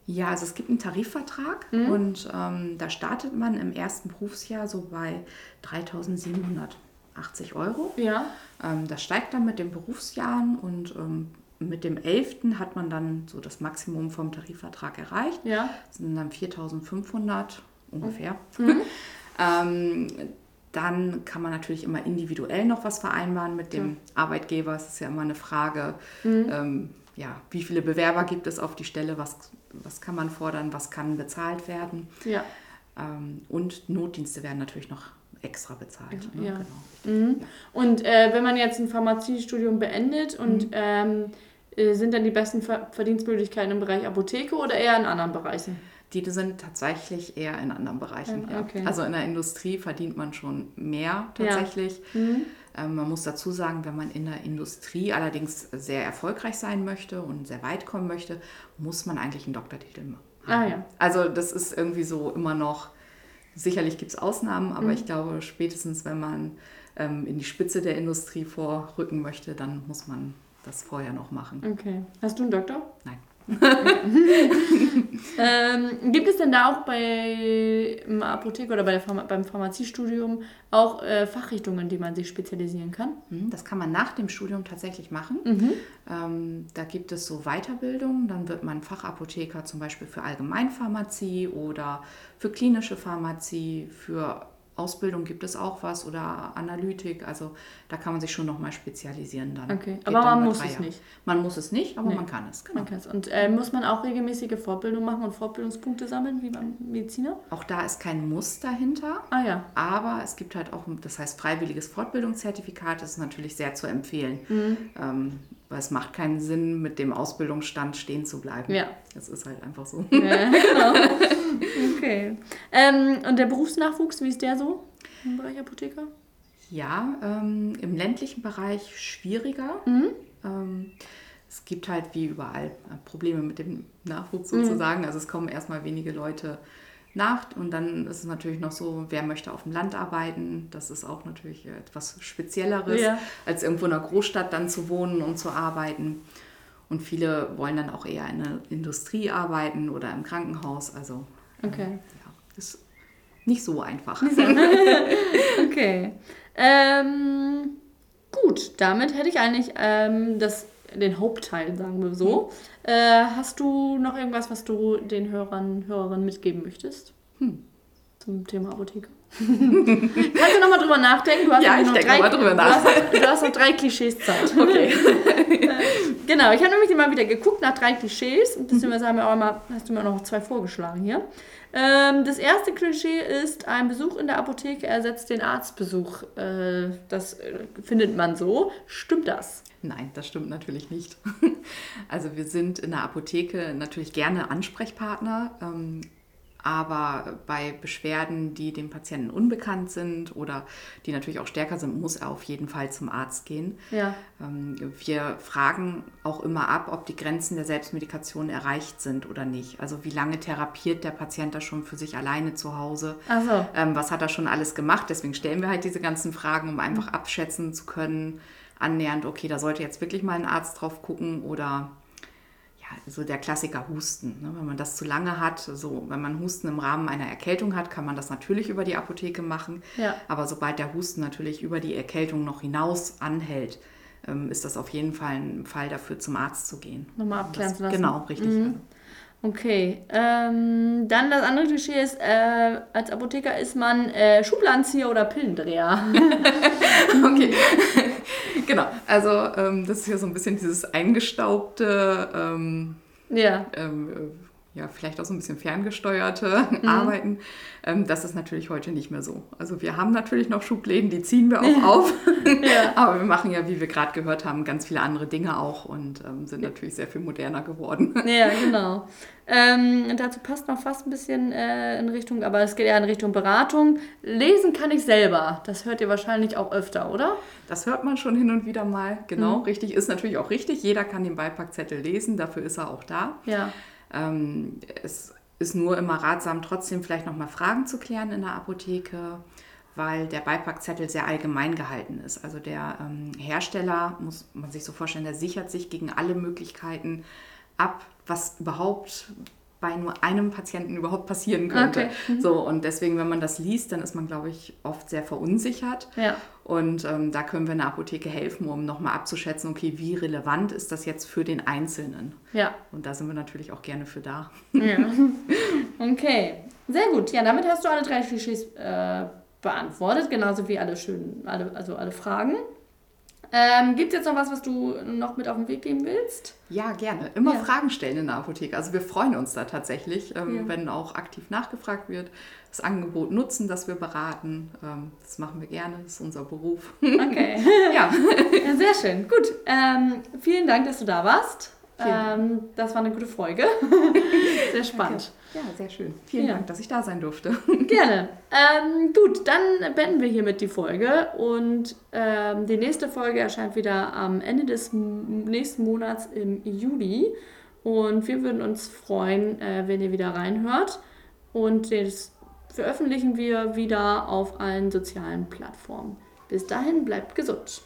Ja, 0.06 0.28
also 0.28 0.44
es 0.44 0.54
gibt 0.54 0.68
einen 0.68 0.78
Tarifvertrag 0.78 1.66
mhm. 1.72 1.90
und 1.90 2.28
ähm, 2.32 2.78
da 2.78 2.88
startet 2.88 3.36
man 3.36 3.58
im 3.58 3.72
ersten 3.72 4.08
Berufsjahr 4.08 4.68
so 4.68 4.86
bei 4.88 5.24
3.780 5.64 7.54
Euro. 7.54 7.92
Ja. 7.96 8.26
Ähm, 8.62 8.86
das 8.86 9.02
steigt 9.02 9.34
dann 9.34 9.44
mit 9.44 9.58
den 9.58 9.72
Berufsjahren 9.72 10.58
und 10.60 10.94
ähm, 10.94 11.32
mit 11.58 11.84
dem 11.84 11.96
11. 11.96 12.58
hat 12.58 12.76
man 12.76 12.90
dann 12.90 13.24
so 13.28 13.40
das 13.40 13.60
Maximum 13.60 14.10
vom 14.10 14.32
Tarifvertrag 14.32 14.98
erreicht. 14.98 15.40
Ja. 15.44 15.70
Das 15.88 15.96
sind 15.98 16.14
dann 16.16 16.30
4500 16.30 17.62
ungefähr. 17.90 18.36
Mhm. 18.58 18.80
ähm, 19.38 20.06
dann 20.72 21.24
kann 21.24 21.40
man 21.40 21.52
natürlich 21.52 21.84
immer 21.84 22.04
individuell 22.04 22.66
noch 22.66 22.84
was 22.84 22.98
vereinbaren 22.98 23.56
mit 23.56 23.72
dem 23.72 23.90
ja. 23.90 23.96
Arbeitgeber. 24.14 24.74
Es 24.74 24.88
ist 24.88 25.00
ja 25.00 25.08
immer 25.08 25.22
eine 25.22 25.34
Frage, 25.34 25.94
mhm. 26.22 26.46
ähm, 26.50 26.90
ja, 27.16 27.40
wie 27.50 27.62
viele 27.62 27.80
Bewerber 27.80 28.24
gibt 28.24 28.46
es 28.46 28.58
auf 28.58 28.76
die 28.76 28.84
Stelle, 28.84 29.16
was, 29.16 29.36
was 29.72 30.02
kann 30.02 30.14
man 30.14 30.28
fordern, 30.28 30.74
was 30.74 30.90
kann 30.90 31.16
bezahlt 31.16 31.66
werden. 31.66 32.08
Ja. 32.26 32.44
Ähm, 32.98 33.42
und 33.48 33.88
Notdienste 33.88 34.42
werden 34.42 34.58
natürlich 34.58 34.90
noch 34.90 35.04
extra 35.46 35.74
bezahlt. 35.74 36.34
Ne? 36.34 36.46
Ja. 36.46 36.60
Genau. 37.04 37.18
Mhm. 37.18 37.36
Und 37.72 38.04
äh, 38.04 38.30
wenn 38.32 38.42
man 38.42 38.56
jetzt 38.56 38.78
ein 38.80 38.88
Pharmaziestudium 38.88 39.78
beendet 39.78 40.38
und 40.38 40.66
mhm. 40.66 40.70
ähm, 40.72 41.24
äh, 41.76 41.94
sind 41.94 42.12
dann 42.12 42.24
die 42.24 42.30
besten 42.30 42.62
Verdienstmöglichkeiten 42.62 43.70
im 43.70 43.80
Bereich 43.80 44.06
Apotheke 44.06 44.56
oder 44.56 44.74
eher 44.74 44.98
in 44.98 45.04
anderen 45.04 45.32
Bereichen? 45.32 45.78
Die 46.12 46.28
sind 46.30 46.60
tatsächlich 46.60 47.36
eher 47.36 47.58
in 47.58 47.70
anderen 47.70 47.98
Bereichen. 47.98 48.48
Ja, 48.50 48.60
okay. 48.60 48.82
Also 48.84 49.02
in 49.02 49.12
der 49.12 49.24
Industrie 49.24 49.78
verdient 49.78 50.16
man 50.16 50.32
schon 50.32 50.68
mehr 50.76 51.28
tatsächlich. 51.34 52.00
Ja. 52.14 52.20
Mhm. 52.20 52.42
Ähm, 52.76 52.94
man 52.94 53.08
muss 53.08 53.22
dazu 53.22 53.50
sagen, 53.50 53.84
wenn 53.84 53.96
man 53.96 54.10
in 54.10 54.26
der 54.26 54.44
Industrie 54.44 55.12
allerdings 55.12 55.68
sehr 55.72 56.04
erfolgreich 56.04 56.58
sein 56.58 56.84
möchte 56.84 57.22
und 57.22 57.46
sehr 57.48 57.62
weit 57.62 57.86
kommen 57.86 58.06
möchte, 58.06 58.40
muss 58.78 59.06
man 59.06 59.18
eigentlich 59.18 59.44
einen 59.44 59.54
Doktortitel 59.54 60.02
machen. 60.04 60.22
Ah, 60.46 60.66
ja. 60.66 60.84
Also 60.98 61.28
das 61.28 61.52
ist 61.52 61.76
irgendwie 61.76 62.04
so 62.04 62.30
immer 62.30 62.54
noch, 62.54 62.90
sicherlich 63.56 63.98
gibt 63.98 64.12
es 64.12 64.18
Ausnahmen, 64.18 64.72
aber 64.72 64.88
mhm. 64.88 64.92
ich 64.92 65.06
glaube 65.06 65.42
spätestens, 65.42 66.04
wenn 66.04 66.20
man 66.20 66.52
ähm, 66.96 67.26
in 67.26 67.38
die 67.38 67.44
Spitze 67.44 67.82
der 67.82 67.96
Industrie 67.96 68.44
vorrücken 68.44 69.20
möchte, 69.22 69.54
dann 69.54 69.82
muss 69.88 70.06
man 70.06 70.34
das 70.64 70.82
vorher 70.82 71.12
noch 71.12 71.30
machen. 71.30 71.62
Okay. 71.72 72.02
Hast 72.22 72.38
du 72.38 72.42
einen 72.42 72.52
Doktor? 72.52 72.82
Nein. 73.04 73.18
Ähm, 75.38 76.10
gibt 76.10 76.26
es 76.26 76.36
denn 76.36 76.50
da 76.50 76.72
auch 76.72 76.84
bei 76.84 78.02
Apotheke 78.20 78.72
oder 78.72 78.82
bei 78.82 78.90
der 78.92 79.00
Pharma 79.00 79.22
beim 79.22 79.44
Pharmaziestudium 79.44 80.42
auch 80.72 81.02
äh, 81.02 81.28
Fachrichtungen, 81.28 81.88
die 81.88 81.98
man 81.98 82.16
sich 82.16 82.26
spezialisieren 82.26 82.90
kann? 82.90 83.10
Mhm, 83.30 83.50
das 83.50 83.64
kann 83.64 83.78
man 83.78 83.92
nach 83.92 84.12
dem 84.12 84.28
Studium 84.28 84.64
tatsächlich 84.64 85.12
machen. 85.12 85.38
Mhm. 85.44 85.72
Ähm, 86.10 86.66
da 86.74 86.82
gibt 86.84 87.12
es 87.12 87.26
so 87.26 87.42
Weiterbildungen. 87.44 88.26
Dann 88.26 88.48
wird 88.48 88.64
man 88.64 88.82
Fachapotheker 88.82 89.64
zum 89.64 89.78
Beispiel 89.78 90.08
für 90.08 90.22
Allgemeinpharmazie 90.22 91.48
oder 91.48 92.02
für 92.38 92.50
klinische 92.50 92.96
Pharmazie, 92.96 93.88
für 93.90 94.46
Ausbildung 94.76 95.24
gibt 95.24 95.42
es 95.42 95.56
auch 95.56 95.82
was 95.82 96.06
oder 96.06 96.52
Analytik. 96.54 97.26
Also 97.26 97.56
da 97.88 97.96
kann 97.96 98.12
man 98.12 98.20
sich 98.20 98.30
schon 98.30 98.46
nochmal 98.46 98.72
spezialisieren 98.72 99.54
dann. 99.54 99.70
Okay, 99.70 99.98
aber 100.04 100.22
man 100.22 100.44
muss 100.44 100.62
es 100.62 100.78
nicht. 100.78 101.00
Man 101.24 101.42
muss 101.42 101.56
es 101.56 101.72
nicht, 101.72 101.96
aber 101.98 102.10
nee. 102.10 102.14
man 102.14 102.26
kann 102.26 102.46
es. 102.50 102.64
Genau. 102.64 102.84
Man 102.84 102.92
es. 102.92 103.06
Und 103.06 103.28
äh, 103.28 103.48
muss 103.48 103.72
man 103.72 103.84
auch 103.84 104.04
regelmäßige 104.04 104.58
Fortbildung 104.58 105.04
machen 105.04 105.24
und 105.24 105.34
Fortbildungspunkte 105.34 106.06
sammeln, 106.06 106.42
wie 106.42 106.50
beim 106.50 106.74
Mediziner? 106.78 107.38
Auch 107.50 107.64
da 107.64 107.86
ist 107.86 108.00
kein 108.00 108.28
Muss 108.28 108.60
dahinter. 108.60 109.24
Ah 109.30 109.42
ja. 109.42 109.64
Aber 109.74 110.20
es 110.22 110.36
gibt 110.36 110.54
halt 110.54 110.72
auch, 110.72 110.84
das 111.00 111.18
heißt 111.18 111.40
freiwilliges 111.40 111.88
Fortbildungszertifikat, 111.88 113.00
das 113.00 113.12
ist 113.12 113.18
natürlich 113.18 113.56
sehr 113.56 113.74
zu 113.74 113.86
empfehlen. 113.86 114.40
Mhm. 114.48 114.76
Ähm, 115.00 115.40
weil 115.68 115.78
es 115.78 115.90
macht 115.90 116.12
keinen 116.12 116.40
Sinn, 116.40 116.80
mit 116.80 116.98
dem 116.98 117.12
Ausbildungsstand 117.12 117.96
stehen 117.96 118.24
zu 118.24 118.40
bleiben. 118.40 118.72
Ja. 118.72 118.88
Das 119.14 119.28
ist 119.28 119.46
halt 119.46 119.62
einfach 119.62 119.86
so. 119.86 120.04
Ja, 120.10 120.50
genau. 120.50 120.94
Okay. 121.96 122.36
Ähm, 122.72 123.18
und 123.28 123.38
der 123.38 123.46
Berufsnachwuchs, 123.46 124.20
wie 124.20 124.28
ist 124.28 124.42
der 124.42 124.56
so 124.56 124.84
im 125.24 125.36
Bereich 125.36 125.58
Apotheker? 125.58 126.04
Ja, 126.70 127.14
ähm, 127.22 127.74
im 127.80 127.96
ländlichen 127.96 128.42
Bereich 128.42 128.98
schwieriger. 128.98 129.80
Mhm. 129.86 130.10
Ähm, 130.44 130.92
es 131.48 131.64
gibt 131.64 131.88
halt 131.88 132.06
wie 132.12 132.26
überall 132.26 132.72
Probleme 133.04 133.42
mit 133.42 133.58
dem 133.58 133.86
Nachwuchs 134.04 134.52
mhm. 134.52 134.64
sozusagen. 134.64 135.00
Mhm. 135.00 135.06
Also 135.06 135.18
es 135.18 135.28
kommen 135.28 135.48
erstmal 135.48 135.84
wenige 135.84 136.12
Leute 136.12 136.58
nach 137.16 137.46
und 137.56 137.70
dann 137.70 138.06
ist 138.06 138.18
es 138.18 138.24
natürlich 138.24 138.60
noch 138.60 138.72
so, 138.72 139.06
wer 139.08 139.22
möchte 139.22 139.52
auf 139.52 139.62
dem 139.62 139.72
Land 139.72 139.94
arbeiten. 139.94 140.68
Das 140.70 140.90
ist 140.90 141.04
auch 141.04 141.24
natürlich 141.24 141.66
etwas 141.66 142.16
Spezielleres, 142.20 143.00
ja. 143.00 143.18
als 143.46 143.62
irgendwo 143.62 143.86
in 143.86 143.92
einer 143.92 144.02
Großstadt 144.02 144.52
dann 144.52 144.68
zu 144.68 144.88
wohnen 144.88 145.22
und 145.22 145.38
zu 145.38 145.50
arbeiten. 145.50 146.22
Und 146.88 147.00
viele 147.00 147.56
wollen 147.56 147.76
dann 147.76 147.90
auch 147.90 148.06
eher 148.06 148.28
in 148.28 148.42
der 148.42 148.58
Industrie 148.70 149.30
arbeiten 149.30 149.88
oder 149.88 150.12
im 150.12 150.22
Krankenhaus. 150.22 150.94
Also 150.94 151.26
okay. 151.62 151.98
ja, 151.98 152.32
ist 152.56 152.78
nicht 153.44 153.64
so 153.64 153.80
einfach. 153.80 154.22
okay. 155.66 156.12
Ähm, 156.54 157.70
gut, 158.30 158.72
damit 158.78 159.16
hätte 159.16 159.28
ich 159.28 159.38
eigentlich 159.38 159.72
ähm, 159.76 160.38
das, 160.38 160.66
den 161.00 161.18
Hauptteil, 161.18 161.76
sagen 161.76 162.02
wir 162.02 162.14
so. 162.14 162.50
Hm. 162.84 162.94
Äh, 162.94 163.24
hast 163.36 163.60
du 163.60 163.98
noch 163.98 164.16
irgendwas, 164.16 164.50
was 164.50 164.64
du 164.64 164.96
den 164.98 165.30
Hörern, 165.30 165.84
Hörerinnen 165.86 166.24
mitgeben 166.24 166.62
möchtest? 166.62 167.12
Hm. 167.38 167.64
Zum 168.18 168.46
Thema 168.46 168.70
Apotheke? 168.70 169.08
Kannst 169.38 169.48
du 169.48 170.60
nochmal 170.60 170.78
drüber 170.78 170.98
nachdenken? 170.98 171.46
Du 171.46 171.52
hast 171.52 171.62
ja, 171.62 171.80
ich 171.80 171.90
denke 171.90 172.08
nochmal 172.08 172.30
drüber 172.30 172.54
nach. 172.54 172.82
Du 172.82 172.88
hast, 172.88 173.12
du 173.12 173.28
hast 173.28 173.42
noch 173.42 173.52
drei 173.52 173.72
Klischees 173.72 174.18
Zeit. 174.18 174.52
Okay. 174.58 174.92
genau, 176.26 176.52
ich 176.52 176.60
habe 176.60 176.70
nämlich 176.70 176.96
mal 176.96 177.10
wieder 177.10 177.24
geguckt 177.24 177.60
nach 177.60 177.74
drei 177.74 177.92
Klischees. 177.92 178.56
Beziehungsweise 178.56 179.06
haben 179.06 179.16
wir 179.16 179.28
auch 179.28 179.34
immer, 179.34 179.60
hast 179.72 179.88
du 179.88 179.92
mir 179.92 180.02
noch 180.02 180.22
zwei 180.22 180.40
vorgeschlagen 180.40 181.02
hier. 181.02 181.22
Ähm, 181.78 182.24
das 182.24 182.38
erste 182.38 182.72
Klischee 182.72 183.20
ist, 183.42 183.68
ein 183.68 183.88
Besuch 183.88 184.16
in 184.16 184.28
der 184.28 184.38
Apotheke 184.38 184.86
ersetzt 184.86 185.28
den 185.28 185.42
Arztbesuch. 185.42 186.22
Äh, 186.34 186.92
das 187.10 187.34
äh, 187.34 187.66
findet 187.82 188.16
man 188.16 188.34
so. 188.34 188.72
Stimmt 188.86 189.28
das? 189.28 189.62
Nein, 189.82 190.10
das 190.14 190.26
stimmt 190.26 190.48
natürlich 190.48 190.90
nicht. 190.90 191.18
Also 192.08 192.36
wir 192.36 192.44
sind 192.44 192.78
in 192.78 192.92
der 192.92 193.02
Apotheke 193.02 193.74
natürlich 193.76 194.12
gerne 194.12 194.50
Ansprechpartner. 194.50 195.58
Ähm, 195.60 196.02
Aber 196.66 197.38
bei 197.46 197.78
Beschwerden, 197.80 198.54
die 198.54 198.72
dem 198.72 198.90
Patienten 198.90 199.30
unbekannt 199.30 199.88
sind 199.88 200.34
oder 200.34 200.66
die 201.06 201.12
natürlich 201.12 201.38
auch 201.38 201.46
stärker 201.46 201.78
sind, 201.78 202.00
muss 202.00 202.16
er 202.16 202.28
auf 202.28 202.42
jeden 202.42 202.68
Fall 202.68 202.90
zum 202.90 203.08
Arzt 203.08 203.46
gehen. 203.46 203.78
Ja. 203.92 204.16
Ähm, 204.40 204.74
wir 204.98 205.36
fragen 205.38 206.02
auch 206.24 206.42
immer 206.42 206.68
ab, 206.68 206.88
ob 206.90 207.06
die 207.06 207.14
Grenzen 207.14 207.54
der 207.54 207.64
Selbstmedikation 207.64 208.50
erreicht 208.50 209.00
sind 209.00 209.30
oder 209.30 209.44
nicht. 209.44 209.78
Also 209.78 210.02
wie 210.04 210.10
lange 210.10 210.40
therapiert 210.40 211.04
der 211.04 211.12
Patient 211.12 211.54
da 211.54 211.60
schon 211.60 211.84
für 211.84 211.96
sich 211.96 212.16
alleine 212.16 212.54
zu 212.54 212.76
Hause? 212.76 213.14
So. 213.28 213.64
Ähm, 213.76 213.94
was 213.94 214.10
hat 214.10 214.20
er 214.20 214.28
schon 214.28 214.48
alles 214.48 214.74
gemacht? 214.74 215.06
Deswegen 215.08 215.34
stellen 215.34 215.62
wir 215.62 215.68
halt 215.68 215.84
diese 215.84 216.00
ganzen 216.00 216.32
Fragen, 216.32 216.68
um 216.68 216.80
einfach 216.80 217.12
abschätzen 217.12 217.74
zu 217.74 217.86
können, 217.86 218.40
annähernd, 218.80 219.24
okay, 219.24 219.46
da 219.46 219.60
sollte 219.60 219.84
jetzt 219.84 220.00
wirklich 220.00 220.24
mal 220.24 220.32
ein 220.32 220.46
Arzt 220.46 220.80
drauf 220.80 221.00
gucken 221.00 221.42
oder 221.42 221.92
ja, 222.90 223.10
so 223.10 223.24
der 223.24 223.38
Klassiker 223.38 223.88
Husten. 223.88 224.40
Ne? 224.42 224.52
Wenn 224.54 224.66
man 224.66 224.76
das 224.76 224.96
zu 224.96 225.04
lange 225.04 225.40
hat, 225.40 225.58
so 225.58 226.04
wenn 226.08 226.20
man 226.20 226.40
Husten 226.40 226.68
im 226.68 226.78
Rahmen 226.78 227.08
einer 227.08 227.26
Erkältung 227.26 227.74
hat, 227.74 227.90
kann 227.90 228.04
man 228.04 228.16
das 228.16 228.30
natürlich 228.30 228.68
über 228.68 228.84
die 228.84 228.96
Apotheke 228.96 229.42
machen. 229.42 229.82
Ja. 229.96 230.14
Aber 230.28 230.46
sobald 230.46 230.78
der 230.78 230.94
Husten 230.94 231.20
natürlich 231.20 231.62
über 231.62 231.80
die 231.80 231.94
Erkältung 231.94 232.44
noch 232.44 232.60
hinaus 232.60 233.20
anhält, 233.20 233.78
ähm, 234.26 234.50
ist 234.50 234.64
das 234.64 234.76
auf 234.76 234.88
jeden 234.90 235.12
Fall 235.12 235.36
ein 235.36 235.66
Fall 235.66 235.88
dafür, 235.88 236.18
zum 236.18 236.36
Arzt 236.36 236.68
zu 236.68 236.78
gehen. 236.78 237.06
Nochmal 237.16 237.40
abklären 237.40 237.74
zu 237.74 237.82
lassen. 237.82 237.96
Genau, 237.96 238.24
richtig. 238.28 238.48
Mhm. 238.48 238.80
Okay, 239.42 240.02
ähm, 240.08 241.06
dann 241.08 241.30
das 241.30 241.42
andere 241.42 241.66
Klischee 241.66 242.02
ist, 242.02 242.16
äh, 242.18 242.80
als 242.92 243.10
Apotheker 243.10 243.56
ist 243.58 243.76
man 243.76 244.08
äh, 244.10 244.42
Schubladenzieher 244.42 245.10
oder 245.10 245.24
Pillendreher. 245.24 246.02
okay, 247.24 247.54
genau. 248.66 248.86
Also 249.06 249.30
ähm, 249.56 249.86
das 249.86 250.00
ist 250.00 250.08
ja 250.08 250.18
so 250.18 250.26
ein 250.26 250.32
bisschen 250.32 250.56
dieses 250.56 250.84
eingestaubte, 250.84 252.28
ähm, 252.34 252.96
ja. 253.30 253.66
Ähm, 253.74 254.32
ja, 254.76 254.88
vielleicht 254.88 255.18
auch 255.20 255.24
so 255.24 255.32
ein 255.32 255.38
bisschen 255.38 255.56
ferngesteuerte 255.56 256.68
mhm. 256.82 256.88
Arbeiten. 256.88 257.38
Ähm, 257.82 258.06
das 258.06 258.24
ist 258.26 258.34
natürlich 258.34 258.68
heute 258.68 258.90
nicht 258.90 259.10
mehr 259.10 259.22
so. 259.22 259.42
Also 259.58 259.80
wir 259.80 259.96
haben 259.96 260.12
natürlich 260.12 260.50
noch 260.50 260.62
Schubläden, 260.62 261.08
die 261.08 261.22
ziehen 261.22 261.50
wir 261.50 261.62
auch 261.62 261.82
auf. 261.82 262.12
ja. 262.46 262.92
Aber 262.94 263.18
wir 263.18 263.26
machen 263.26 263.50
ja, 263.50 263.66
wie 263.68 263.80
wir 263.80 263.86
gerade 263.86 264.12
gehört 264.12 264.44
haben, 264.44 264.64
ganz 264.64 264.86
viele 264.86 265.00
andere 265.00 265.26
Dinge 265.26 265.58
auch 265.58 265.86
und 265.86 266.22
ähm, 266.26 266.46
sind 266.46 266.60
natürlich 266.60 266.94
sehr 266.94 267.06
viel 267.06 267.22
moderner 267.22 267.62
geworden. 267.62 268.14
Ja, 268.26 268.48
genau. 268.48 269.08
Ähm, 269.46 270.14
dazu 270.16 270.40
passt 270.40 270.66
noch 270.66 270.80
fast 270.80 271.06
ein 271.06 271.10
bisschen 271.10 271.52
äh, 271.52 271.98
in 271.98 272.08
Richtung, 272.08 272.42
aber 272.42 272.60
es 272.60 272.74
geht 272.74 272.86
eher 272.86 272.98
in 272.98 273.04
Richtung 273.04 273.32
Beratung. 273.32 273.98
Lesen 274.22 274.72
kann 274.72 274.90
ich 274.90 275.04
selber. 275.04 275.62
Das 275.64 275.84
hört 275.84 276.00
ihr 276.00 276.08
wahrscheinlich 276.08 276.56
auch 276.56 276.72
öfter, 276.72 277.12
oder? 277.12 277.36
Das 277.68 277.86
hört 277.86 278.04
man 278.04 278.16
schon 278.16 278.36
hin 278.36 278.50
und 278.50 278.66
wieder 278.66 278.84
mal. 278.84 279.18
Genau, 279.28 279.58
mhm. 279.58 279.64
richtig. 279.64 279.94
Ist 279.94 280.08
natürlich 280.08 280.36
auch 280.36 280.50
richtig. 280.50 280.82
Jeder 280.82 281.04
kann 281.04 281.22
den 281.22 281.36
Beipackzettel 281.36 282.00
lesen. 282.00 282.36
Dafür 282.36 282.64
ist 282.64 282.78
er 282.78 282.90
auch 282.90 283.04
da. 283.04 283.38
Ja. 283.46 283.72
Ähm, 284.12 284.80
es 285.02 285.34
ist 285.58 285.74
nur 285.74 285.96
immer 285.96 286.16
ratsam, 286.22 286.62
trotzdem 286.62 287.02
vielleicht 287.02 287.26
nochmal 287.26 287.48
Fragen 287.48 287.86
zu 287.86 287.98
klären 287.98 288.30
in 288.30 288.42
der 288.42 288.54
Apotheke, 288.54 289.38
weil 289.94 290.26
der 290.26 290.40
Beipackzettel 290.40 291.08
sehr 291.08 291.26
allgemein 291.26 291.74
gehalten 291.74 292.20
ist. 292.24 292.44
Also 292.44 292.58
der 292.58 292.98
ähm, 293.00 293.32
Hersteller, 293.38 294.16
muss 294.20 294.48
man 294.52 294.70
sich 294.70 294.84
so 294.84 294.92
vorstellen, 294.92 295.24
der 295.24 295.34
sichert 295.34 295.70
sich 295.70 295.88
gegen 295.88 296.10
alle 296.10 296.34
Möglichkeiten 296.34 297.24
ab, 297.78 298.04
was 298.26 298.60
überhaupt 298.60 299.32
bei 299.80 299.94
nur 299.96 300.22
einem 300.24 300.50
Patienten 300.50 300.96
überhaupt 300.96 301.26
passieren 301.26 301.68
könnte. 301.68 302.06
Okay. 302.06 302.34
Mhm. 302.34 302.40
So, 302.40 302.66
und 302.66 302.84
deswegen, 302.84 303.18
wenn 303.18 303.28
man 303.28 303.40
das 303.40 303.58
liest, 303.58 303.92
dann 303.92 304.00
ist 304.02 304.14
man, 304.14 304.26
glaube 304.26 304.48
ich, 304.48 304.74
oft 304.82 305.10
sehr 305.10 305.22
verunsichert. 305.22 306.08
Ja. 306.16 306.36
Und 306.64 307.04
ähm, 307.04 307.30
da 307.30 307.42
können 307.42 307.66
wir 307.66 307.72
in 307.72 307.78
der 307.78 307.86
Apotheke 307.86 308.28
helfen, 308.28 308.68
um 308.68 308.84
nochmal 308.84 309.14
abzuschätzen, 309.14 309.70
okay, 309.70 309.94
wie 309.96 310.14
relevant 310.14 310.72
ist 310.72 310.90
das 310.90 311.04
jetzt 311.04 311.26
für 311.26 311.44
den 311.44 311.66
Einzelnen? 311.66 312.34
Ja. 312.52 312.74
Und 312.90 313.06
da 313.06 313.14
sind 313.14 313.28
wir 313.28 313.34
natürlich 313.34 313.70
auch 313.70 313.82
gerne 313.82 314.06
für 314.06 314.20
da. 314.20 314.50
Ja. 314.72 314.98
Okay, 315.98 316.64
sehr 316.88 317.06
gut. 317.10 317.32
Ja, 317.32 317.42
damit 317.42 317.64
hast 317.64 317.82
du 317.82 317.88
alle 317.88 318.02
drei 318.02 318.20
Klischees 318.20 318.64
äh, 318.74 319.24
beantwortet, 319.62 320.28
genauso 320.28 320.68
wie 320.68 320.78
alle 320.78 320.94
schönen, 320.94 321.42
alle, 321.46 321.74
also 321.74 321.96
alle 321.96 322.12
Fragen. 322.12 322.56
Ähm, 323.52 323.96
Gibt 323.96 324.12
es 324.12 324.18
jetzt 324.18 324.26
noch 324.26 324.34
was, 324.34 324.50
was 324.50 324.62
du 324.62 324.94
noch 325.04 325.36
mit 325.36 325.48
auf 325.48 325.56
den 325.56 325.68
Weg 325.68 325.82
geben 325.82 326.04
willst? 326.04 326.54
Ja, 326.68 326.92
gerne. 326.92 327.30
Immer 327.34 327.54
ja. 327.54 327.60
Fragen 327.60 327.90
stellen 327.90 328.16
in 328.16 328.26
der 328.26 328.36
Apotheke. 328.36 328.76
Also 328.76 328.92
wir 328.92 329.00
freuen 329.00 329.36
uns 329.36 329.52
da 329.52 329.64
tatsächlich, 329.64 330.34
ähm, 330.36 330.56
ja. 330.56 330.62
wenn 330.68 330.88
auch 330.88 331.14
aktiv 331.14 331.44
nachgefragt 331.48 332.08
wird. 332.08 332.30
Das 332.70 332.80
Angebot 332.80 333.30
nutzen, 333.30 333.68
das 333.68 333.88
wir 333.88 333.94
beraten. 333.94 334.70
Ähm, 334.82 335.12
das 335.22 335.38
machen 335.38 335.60
wir 335.60 335.68
gerne, 335.68 335.96
das 336.02 336.14
ist 336.14 336.20
unser 336.20 336.44
Beruf. 336.44 336.92
Okay. 337.00 337.56
ja. 337.94 338.10
ja. 338.12 338.76
Sehr 338.76 338.94
schön. 338.94 339.28
Gut. 339.28 339.52
Ähm, 339.64 340.22
vielen 340.40 340.66
Dank, 340.66 340.86
dass 340.86 340.98
du 340.98 341.04
da 341.04 341.24
warst. 341.24 341.72
Ähm, 341.98 342.64
das 342.74 342.94
war 342.94 343.00
eine 343.00 343.10
gute 343.10 343.26
Folge. 343.26 343.64
sehr 344.72 344.84
spannend. 344.84 345.32
Ja, 345.56 345.62
sehr 345.74 345.88
schön. 345.88 346.12
Vielen 346.26 346.48
ja. 346.48 346.54
Dank, 346.54 346.66
dass 346.66 346.80
ich 346.80 346.86
da 346.86 347.02
sein 347.02 347.18
durfte. 347.18 347.56
Gerne. 347.86 348.28
Ähm, 348.50 349.14
gut, 349.14 349.48
dann 349.48 349.94
beenden 349.94 350.20
wir 350.20 350.28
hiermit 350.28 350.60
die 350.60 350.68
Folge 350.68 351.28
und 351.38 351.96
ähm, 352.12 352.66
die 352.66 352.76
nächste 352.76 353.08
Folge 353.08 353.40
erscheint 353.40 353.74
wieder 353.74 354.12
am 354.12 354.42
Ende 354.42 354.66
des 354.66 354.92
nächsten 354.92 355.84
Monats 355.84 356.26
im 356.26 356.60
Juli. 356.64 357.32
Und 357.84 358.28
wir 358.28 358.42
würden 358.42 358.60
uns 358.60 358.86
freuen, 358.86 359.58
äh, 359.62 359.84
wenn 359.86 360.02
ihr 360.02 360.12
wieder 360.12 360.34
reinhört. 360.34 361.00
Und 361.54 361.90
das 361.90 362.32
veröffentlichen 362.74 363.38
wir 363.38 363.76
wieder 363.76 364.28
auf 364.28 364.60
allen 364.60 364.90
sozialen 364.90 365.46
Plattformen. 365.46 366.18
Bis 366.50 366.66
dahin 366.66 367.06
bleibt 367.06 367.34
gesund. 367.34 367.80